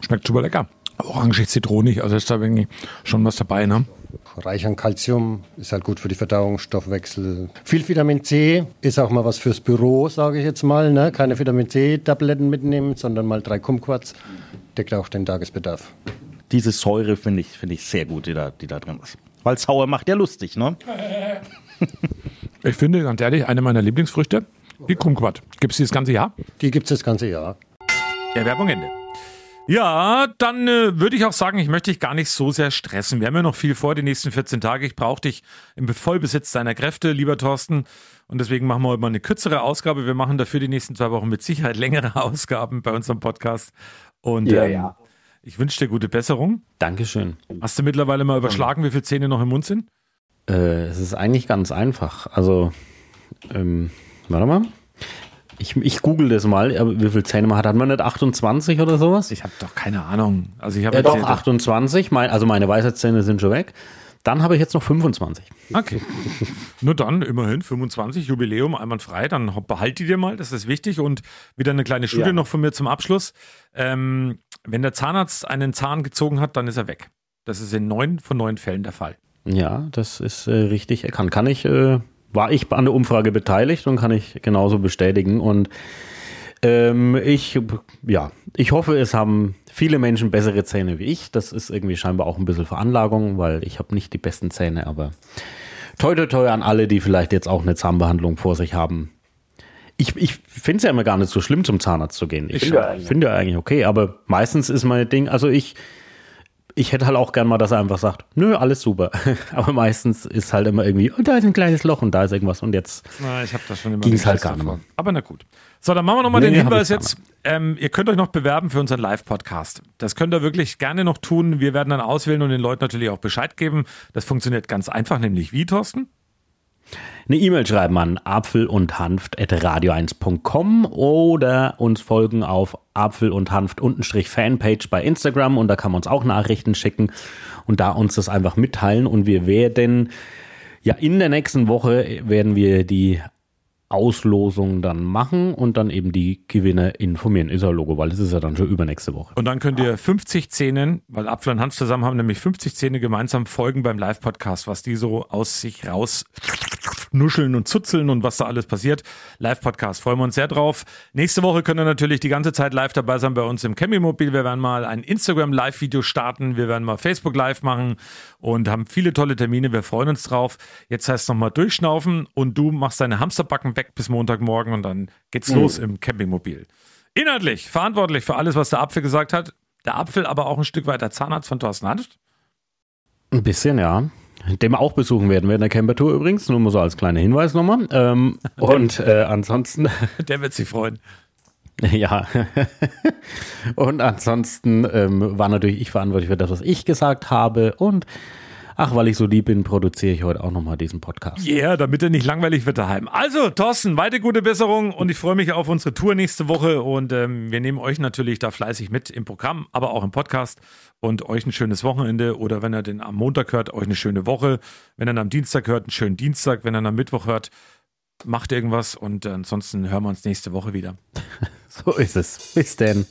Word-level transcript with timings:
Schmeckt 0.00 0.26
super 0.26 0.42
lecker. 0.42 0.68
Orange, 0.98 1.46
zitronig, 1.46 2.02
also 2.02 2.14
ist 2.16 2.30
da 2.30 2.36
irgendwie 2.36 2.68
schon 3.02 3.24
was 3.24 3.36
dabei, 3.36 3.66
ne? 3.66 3.84
Reich 4.36 4.66
an 4.66 4.76
Kalzium, 4.76 5.42
ist 5.56 5.72
halt 5.72 5.84
gut 5.84 6.00
für 6.00 6.08
die 6.08 6.14
Verdauung, 6.14 6.58
Stoffwechsel. 6.58 7.48
Viel 7.64 7.86
Vitamin 7.88 8.22
C 8.24 8.64
ist 8.80 8.98
auch 8.98 9.10
mal 9.10 9.24
was 9.24 9.38
fürs 9.38 9.60
Büro, 9.60 10.08
sage 10.08 10.38
ich 10.38 10.44
jetzt 10.44 10.62
mal. 10.62 10.92
Ne? 10.92 11.12
Keine 11.12 11.38
Vitamin 11.38 11.68
C-Tabletten 11.68 12.48
mitnehmen, 12.48 12.96
sondern 12.96 13.26
mal 13.26 13.42
drei 13.42 13.58
Kumquats. 13.58 14.14
Deckt 14.76 14.92
auch 14.94 15.08
den 15.08 15.24
Tagesbedarf. 15.26 15.92
Diese 16.52 16.72
Säure 16.72 17.16
finde 17.16 17.40
ich, 17.40 17.48
finde 17.48 17.74
ich 17.74 17.84
sehr 17.84 18.04
gut, 18.04 18.26
die 18.26 18.34
da, 18.34 18.50
die 18.50 18.66
da 18.66 18.80
drin 18.80 19.00
ist. 19.02 19.16
Weil 19.42 19.58
sauer 19.58 19.86
macht 19.86 20.08
ja 20.08 20.14
lustig, 20.14 20.56
ne? 20.56 20.76
Ich 22.66 22.76
finde, 22.76 23.02
ganz 23.02 23.20
ehrlich, 23.20 23.46
eine 23.46 23.60
meiner 23.60 23.82
Lieblingsfrüchte, 23.82 24.46
die 24.88 24.94
Kumquat. 24.94 25.42
Gibt 25.60 25.72
es 25.72 25.76
die 25.76 25.82
das 25.82 25.90
ganze 25.90 26.12
Jahr? 26.12 26.34
Die 26.62 26.70
gibt 26.70 26.86
es 26.86 26.88
das 26.88 27.04
ganze 27.04 27.26
Jahr. 27.26 27.58
Ja, 28.34 28.42
Werbung 28.46 28.70
Ende. 28.70 28.88
Ja, 29.66 30.28
dann 30.38 30.66
äh, 30.66 30.98
würde 30.98 31.16
ich 31.16 31.24
auch 31.26 31.32
sagen, 31.32 31.58
ich 31.58 31.68
möchte 31.68 31.90
dich 31.90 32.00
gar 32.00 32.14
nicht 32.14 32.30
so 32.30 32.50
sehr 32.50 32.70
stressen. 32.70 33.20
Wir 33.20 33.26
haben 33.26 33.36
ja 33.36 33.42
noch 33.42 33.54
viel 33.54 33.74
vor, 33.74 33.94
die 33.94 34.02
nächsten 34.02 34.30
14 34.30 34.60
Tage. 34.62 34.86
Ich 34.86 34.96
brauche 34.96 35.22
dich 35.22 35.42
im 35.76 35.88
Vollbesitz 35.88 36.52
deiner 36.52 36.74
Kräfte, 36.74 37.12
lieber 37.12 37.36
Thorsten. 37.36 37.84
Und 38.26 38.38
deswegen 38.38 38.66
machen 38.66 38.82
wir 38.82 38.88
heute 38.88 39.00
mal 39.00 39.06
eine 39.06 39.20
kürzere 39.20 39.60
Ausgabe. 39.62 40.06
Wir 40.06 40.14
machen 40.14 40.36
dafür 40.38 40.60
die 40.60 40.68
nächsten 40.68 40.94
zwei 40.96 41.10
Wochen 41.10 41.28
mit 41.28 41.42
Sicherheit 41.42 41.76
längere 41.76 42.16
Ausgaben 42.22 42.82
bei 42.82 42.92
unserem 42.92 43.20
Podcast. 43.20 43.72
Und 44.24 44.46
Ja, 44.50 44.64
ähm, 44.64 44.72
ja. 44.72 44.96
ich 45.42 45.58
wünsche 45.58 45.78
dir 45.78 45.88
gute 45.88 46.08
Besserung. 46.08 46.62
Dankeschön. 46.78 47.36
Hast 47.60 47.78
du 47.78 47.82
mittlerweile 47.82 48.24
mal 48.24 48.38
überschlagen, 48.38 48.82
wie 48.84 48.90
viele 48.90 49.02
Zähne 49.02 49.28
noch 49.28 49.40
im 49.42 49.48
Mund 49.48 49.64
sind? 49.64 49.86
Äh, 50.48 50.86
es 50.86 50.98
ist 50.98 51.14
eigentlich 51.14 51.46
ganz 51.46 51.70
einfach. 51.72 52.26
Also, 52.32 52.72
ähm, 53.54 53.90
warte 54.28 54.46
mal. 54.46 54.62
Ich, 55.58 55.76
ich 55.76 56.02
google 56.02 56.28
das 56.30 56.46
mal. 56.46 56.76
Aber 56.76 56.98
Wie 57.00 57.08
viele 57.10 57.22
Zähne 57.22 57.46
man 57.46 57.58
hat? 57.58 57.66
Hat 57.66 57.76
man 57.76 57.88
nicht 57.88 58.00
28 58.00 58.80
oder 58.80 58.98
sowas? 58.98 59.30
Ich 59.30 59.42
habe 59.44 59.52
doch 59.60 59.74
keine 59.74 60.02
Ahnung. 60.04 60.48
Also 60.58 60.80
ich 60.80 60.86
habe 60.86 60.96
Ja, 60.96 61.02
jetzt 61.02 61.08
doch, 61.10 61.16
hier- 61.16 61.28
28. 61.28 62.10
Mein, 62.10 62.30
also 62.30 62.44
meine 62.46 62.66
Weisheitszähne 62.66 63.22
sind 63.22 63.40
schon 63.40 63.50
weg. 63.52 63.72
Dann 64.24 64.42
habe 64.42 64.54
ich 64.56 64.60
jetzt 64.60 64.74
noch 64.74 64.82
25. 64.82 65.44
Okay. 65.74 66.00
Nur 66.80 66.94
dann, 66.94 67.22
immerhin, 67.22 67.62
25, 67.62 68.26
Jubiläum, 68.26 68.74
einwandfrei, 68.74 69.28
dann 69.28 69.54
ho- 69.54 69.60
behalt 69.60 69.98
die 69.98 70.06
dir 70.06 70.16
mal, 70.16 70.36
das 70.36 70.50
ist 70.50 70.66
wichtig. 70.66 70.98
Und 70.98 71.22
wieder 71.56 71.70
eine 71.72 71.84
kleine 71.84 72.08
Studie 72.08 72.26
Ja. 72.28 72.32
noch 72.32 72.46
von 72.46 72.60
mir 72.62 72.72
zum 72.72 72.88
Abschluss. 72.88 73.34
Ähm, 73.74 74.38
wenn 74.66 74.82
der 74.82 74.92
Zahnarzt 74.94 75.46
einen 75.48 75.72
Zahn 75.74 76.02
gezogen 76.02 76.40
hat, 76.40 76.56
dann 76.56 76.66
ist 76.66 76.76
er 76.78 76.88
weg. 76.88 77.10
Das 77.44 77.60
ist 77.60 77.72
in 77.74 77.86
neun 77.86 78.18
von 78.18 78.36
neun 78.38 78.56
Fällen 78.56 78.82
der 78.82 78.92
Fall. 78.92 79.16
Ja, 79.44 79.88
das 79.92 80.20
ist 80.20 80.46
äh, 80.46 80.52
richtig 80.54 81.04
erkannt. 81.04 81.30
Kann 81.30 81.46
ich, 81.46 81.66
äh, 81.66 82.00
war 82.32 82.50
ich 82.50 82.72
an 82.72 82.86
der 82.86 82.94
Umfrage 82.94 83.30
beteiligt 83.30 83.86
und 83.86 83.96
kann 83.96 84.10
ich 84.10 84.38
genauso 84.40 84.78
bestätigen. 84.78 85.38
Und 85.40 85.68
ähm, 86.64 87.14
ich, 87.22 87.58
ja, 88.06 88.32
ich 88.56 88.72
hoffe, 88.72 88.98
es 88.98 89.14
haben 89.14 89.54
viele 89.72 89.98
Menschen 89.98 90.30
bessere 90.30 90.64
Zähne 90.64 90.98
wie 90.98 91.04
ich. 91.04 91.30
Das 91.30 91.52
ist 91.52 91.70
irgendwie 91.70 91.96
scheinbar 91.96 92.26
auch 92.26 92.38
ein 92.38 92.44
bisschen 92.44 92.66
Veranlagung, 92.66 93.38
weil 93.38 93.62
ich 93.64 93.78
habe 93.78 93.94
nicht 93.94 94.12
die 94.12 94.18
besten 94.18 94.50
Zähne, 94.50 94.86
aber 94.86 95.12
toi 95.98 96.14
toi 96.14 96.26
toi 96.26 96.48
an 96.48 96.62
alle, 96.62 96.88
die 96.88 97.00
vielleicht 97.00 97.32
jetzt 97.32 97.48
auch 97.48 97.62
eine 97.62 97.74
Zahnbehandlung 97.74 98.36
vor 98.36 98.56
sich 98.56 98.74
haben. 98.74 99.10
Ich, 99.96 100.16
ich 100.16 100.40
finde 100.48 100.78
es 100.78 100.82
ja 100.82 100.90
immer 100.90 101.04
gar 101.04 101.16
nicht 101.18 101.30
so 101.30 101.40
schlimm, 101.40 101.62
zum 101.62 101.78
Zahnarzt 101.78 102.18
zu 102.18 102.26
gehen. 102.26 102.48
Ich 102.50 102.62
finde 102.64 102.76
ja 102.78 102.88
eigentlich- 102.88 103.06
finde 103.06 103.26
ja 103.28 103.34
eigentlich 103.34 103.56
okay, 103.56 103.84
aber 103.84 104.16
meistens 104.26 104.68
ist 104.70 104.82
mein 104.84 105.08
Ding, 105.08 105.28
also 105.28 105.48
ich, 105.48 105.76
ich 106.76 106.92
hätte 106.92 107.06
halt 107.06 107.16
auch 107.16 107.32
gern 107.32 107.46
mal, 107.46 107.58
dass 107.58 107.70
er 107.70 107.78
einfach 107.78 107.98
sagt, 107.98 108.24
nö, 108.34 108.56
alles 108.56 108.80
super. 108.80 109.10
Aber 109.52 109.72
meistens 109.72 110.26
ist 110.26 110.52
halt 110.52 110.66
immer 110.66 110.84
irgendwie, 110.84 111.12
oh, 111.12 111.22
da 111.22 111.36
ist 111.36 111.44
ein 111.44 111.52
kleines 111.52 111.84
Loch 111.84 112.02
und 112.02 112.10
da 112.12 112.24
ist 112.24 112.32
irgendwas 112.32 112.62
und 112.62 112.74
jetzt 112.74 113.08
Na, 113.20 113.44
ich 113.44 113.52
habe 113.52 113.62
das 113.68 113.80
schon 113.80 113.92
immer 113.92 114.02
ging 114.02 114.14
es 114.14 114.26
halt 114.26 114.42
gar 114.42 114.56
nicht 114.56 114.64
mehr. 114.64 114.80
Aber 114.96 115.12
na 115.12 115.20
gut. 115.20 115.46
So, 115.80 115.94
dann 115.94 116.04
machen 116.04 116.18
wir 116.18 116.22
nochmal 116.24 116.40
Nee, 116.40 116.48
den 116.48 116.62
Hinweis 116.62 116.88
jetzt. 116.88 117.16
Ähm, 117.44 117.76
ihr 117.78 117.90
könnt 117.90 118.08
euch 118.08 118.16
noch 118.16 118.28
bewerben 118.28 118.70
für 118.70 118.80
unseren 118.80 119.00
Live-Podcast. 119.00 119.82
Das 119.98 120.16
könnt 120.16 120.34
ihr 120.34 120.42
wirklich 120.42 120.78
gerne 120.78 121.04
noch 121.04 121.18
tun. 121.18 121.60
Wir 121.60 121.74
werden 121.74 121.90
dann 121.90 122.00
auswählen 122.00 122.42
und 122.42 122.50
den 122.50 122.60
Leuten 122.60 122.82
natürlich 122.82 123.10
auch 123.10 123.18
Bescheid 123.18 123.56
geben. 123.56 123.84
Das 124.12 124.24
funktioniert 124.24 124.66
ganz 124.66 124.88
einfach, 124.88 125.18
nämlich 125.18 125.52
wie, 125.52 125.66
Thorsten? 125.66 126.08
Eine 127.26 127.38
E-Mail 127.38 127.66
schreiben 127.66 127.96
an 127.96 128.18
apfel 128.24 128.66
und 128.66 128.98
hanft.radio1.com 128.98 130.84
oder 130.84 131.74
uns 131.78 132.02
folgen 132.02 132.42
auf 132.42 132.76
apfel 132.92 133.32
und 133.32 133.50
hanft 133.50 133.80
Fanpage 133.80 134.90
bei 134.90 135.02
Instagram 135.02 135.56
und 135.56 135.68
da 135.68 135.76
kann 135.76 135.92
man 135.92 136.00
uns 136.00 136.06
auch 136.06 136.24
Nachrichten 136.24 136.74
schicken 136.74 137.10
und 137.66 137.80
da 137.80 137.92
uns 137.92 138.16
das 138.16 138.28
einfach 138.28 138.56
mitteilen 138.56 139.06
und 139.06 139.26
wir 139.26 139.46
werden 139.46 140.10
ja 140.82 140.94
in 140.94 141.18
der 141.18 141.30
nächsten 141.30 141.66
Woche 141.66 142.20
werden 142.24 142.56
wir 142.56 142.84
die 142.84 143.20
Auslosung 143.88 144.82
dann 144.82 145.04
machen 145.04 145.54
und 145.54 145.76
dann 145.76 145.88
eben 145.88 146.10
die 146.10 146.44
Gewinner 146.48 146.98
informieren. 146.98 147.48
Ist 147.48 147.62
ja 147.62 147.70
Logo, 147.70 147.96
weil 147.96 148.10
es 148.10 148.18
ist 148.18 148.32
ja 148.32 148.40
dann 148.40 148.56
schon 148.56 148.68
übernächste 148.68 149.14
Woche. 149.14 149.34
Und 149.36 149.44
dann 149.44 149.60
könnt 149.60 149.78
ihr 149.78 149.96
50 149.96 150.46
Szenen, 150.46 151.02
weil 151.06 151.28
Apfel 151.28 151.52
und 151.52 151.60
Hans 151.60 151.76
zusammen 151.76 152.04
haben 152.04 152.16
nämlich 152.16 152.38
50 152.40 152.72
Szenen 152.72 153.00
gemeinsam 153.00 153.46
folgen 153.46 153.82
beim 153.82 153.98
Live-Podcast, 153.98 154.66
was 154.66 154.82
die 154.82 154.96
so 154.96 155.28
aus 155.28 155.60
sich 155.60 155.86
raus 155.86 156.24
nuscheln 157.14 157.54
und 157.54 157.68
zuzeln 157.68 158.10
und 158.10 158.22
was 158.22 158.36
da 158.36 158.44
alles 158.44 158.66
passiert. 158.66 159.02
Live-Podcast, 159.38 160.02
freuen 160.02 160.18
wir 160.18 160.24
uns 160.24 160.34
sehr 160.34 160.48
drauf. 160.48 160.84
Nächste 161.12 161.42
Woche 161.42 161.62
könnt 161.62 161.80
ihr 161.80 161.84
natürlich 161.84 162.20
die 162.20 162.28
ganze 162.28 162.52
Zeit 162.52 162.74
live 162.74 162.92
dabei 162.92 163.18
sein 163.18 163.34
bei 163.34 163.42
uns 163.42 163.64
im 163.64 163.74
Campingmobil. 163.74 164.32
Wir 164.32 164.44
werden 164.44 164.60
mal 164.60 164.84
ein 164.84 165.02
Instagram-Live-Video 165.02 166.02
starten. 166.02 166.56
Wir 166.56 166.68
werden 166.68 166.84
mal 166.84 166.98
Facebook 166.98 167.34
Live 167.36 167.62
machen 167.62 167.96
und 168.38 168.68
haben 168.68 168.86
viele 168.86 169.12
tolle 169.12 169.36
Termine. 169.36 169.72
Wir 169.72 169.82
freuen 169.82 170.08
uns 170.10 170.24
drauf. 170.24 170.58
Jetzt 170.88 171.08
heißt 171.08 171.22
es 171.24 171.28
nochmal 171.28 171.50
durchschnaufen 171.50 172.26
und 172.34 172.58
du 172.58 172.70
machst 172.72 173.00
deine 173.00 173.20
Hamsterbacken 173.20 173.76
weg 173.76 173.94
bis 173.94 174.08
Montagmorgen 174.08 174.72
und 174.72 174.82
dann 174.82 175.10
geht's 175.30 175.48
Mhm. 175.50 175.60
los 175.60 175.78
im 175.78 176.00
Campingmobil. 176.00 176.66
Inhaltlich 177.14 177.70
verantwortlich 177.70 178.24
für 178.24 178.34
alles, 178.34 178.56
was 178.56 178.70
der 178.70 178.80
Apfel 178.80 179.00
gesagt 179.02 179.32
hat. 179.32 179.54
Der 179.84 179.96
Apfel, 179.96 180.26
aber 180.26 180.46
auch 180.46 180.58
ein 180.58 180.64
Stück 180.64 180.86
weit 180.86 181.00
der 181.02 181.10
Zahnarzt 181.10 181.48
von 181.48 181.60
Thorsten 181.60 181.86
Hanft. 181.86 182.18
Ein 183.30 183.42
bisschen, 183.42 183.78
ja. 183.78 184.04
Den 184.48 184.72
wir 184.72 184.80
auch 184.80 184.92
besuchen 184.92 185.28
werden 185.30 185.48
während 185.48 185.62
der 185.62 185.68
Camper-Tour 185.68 186.12
übrigens, 186.12 186.48
nur 186.48 186.60
mal 186.60 186.70
so 186.70 186.80
als 186.80 186.96
kleiner 186.96 187.20
Hinweis 187.20 187.54
nochmal. 187.54 187.86
Ähm, 187.90 188.38
und 188.60 189.00
äh, 189.00 189.22
ansonsten. 189.22 189.88
Der 190.28 190.40
wird 190.40 190.54
sich 190.54 190.68
freuen. 190.68 190.98
Ja. 191.90 192.28
und 193.74 194.00
ansonsten 194.00 194.86
ähm, 194.92 195.36
war 195.36 195.48
natürlich 195.48 195.80
ich 195.80 195.90
verantwortlich 195.90 196.30
für 196.30 196.36
das, 196.36 196.48
was 196.48 196.60
ich 196.60 196.84
gesagt 196.84 197.30
habe. 197.30 197.74
Und 197.76 198.06
ach, 198.76 198.94
weil 198.94 199.08
ich 199.08 199.16
so 199.16 199.26
lieb 199.26 199.46
bin, 199.46 199.64
produziere 199.64 200.12
ich 200.12 200.22
heute 200.22 200.42
auch 200.42 200.50
nochmal 200.50 200.76
diesen 200.76 201.00
Podcast. 201.00 201.44
Ja, 201.44 201.54
yeah, 201.54 201.76
damit 201.76 202.02
er 202.02 202.10
nicht 202.10 202.26
langweilig 202.26 202.66
wird 202.66 202.78
daheim. 202.78 203.08
Also, 203.08 203.50
Thorsten, 203.50 203.96
weiter 203.96 204.20
gute 204.20 204.42
Besserung 204.42 204.92
und 204.92 205.10
ich 205.10 205.16
freue 205.16 205.34
mich 205.34 205.52
auf 205.52 205.68
unsere 205.68 205.94
Tour 205.94 206.14
nächste 206.14 206.48
Woche 206.48 206.82
und 206.82 207.12
ähm, 207.12 207.50
wir 207.50 207.60
nehmen 207.60 207.78
euch 207.78 207.98
natürlich 207.98 208.38
da 208.38 208.50
fleißig 208.50 208.90
mit 208.90 209.10
im 209.10 209.24
Programm, 209.24 209.66
aber 209.72 209.90
auch 209.90 210.04
im 210.04 210.10
Podcast 210.10 210.60
und 211.00 211.28
euch 211.28 211.46
ein 211.46 211.52
schönes 211.52 211.84
Wochenende 211.84 212.38
oder 212.38 212.62
wenn 212.62 212.74
ihr 212.74 212.82
den 212.82 213.00
am 213.00 213.14
Montag 213.14 213.52
hört, 213.52 213.72
euch 213.72 213.84
eine 213.84 213.96
schöne 213.96 214.26
Woche. 214.26 214.58
Wenn 214.96 215.08
ihr 215.08 215.20
am 215.20 215.30
Dienstag 215.30 215.66
hört, 215.68 215.84
einen 215.84 215.90
schönen 215.90 216.16
Dienstag. 216.16 216.64
Wenn 216.64 216.74
ihr 216.74 216.84
am 216.84 216.94
Mittwoch 216.94 217.26
hört, 217.26 217.50
macht 218.24 218.52
irgendwas 218.52 218.94
und 218.94 219.26
ansonsten 219.26 219.90
hören 219.90 220.04
wir 220.04 220.08
uns 220.08 220.24
nächste 220.24 220.52
Woche 220.52 220.72
wieder. 220.72 220.96
so 221.68 221.92
ist 221.92 222.16
es. 222.16 222.52
Bis 222.54 222.76
denn. 222.76 223.06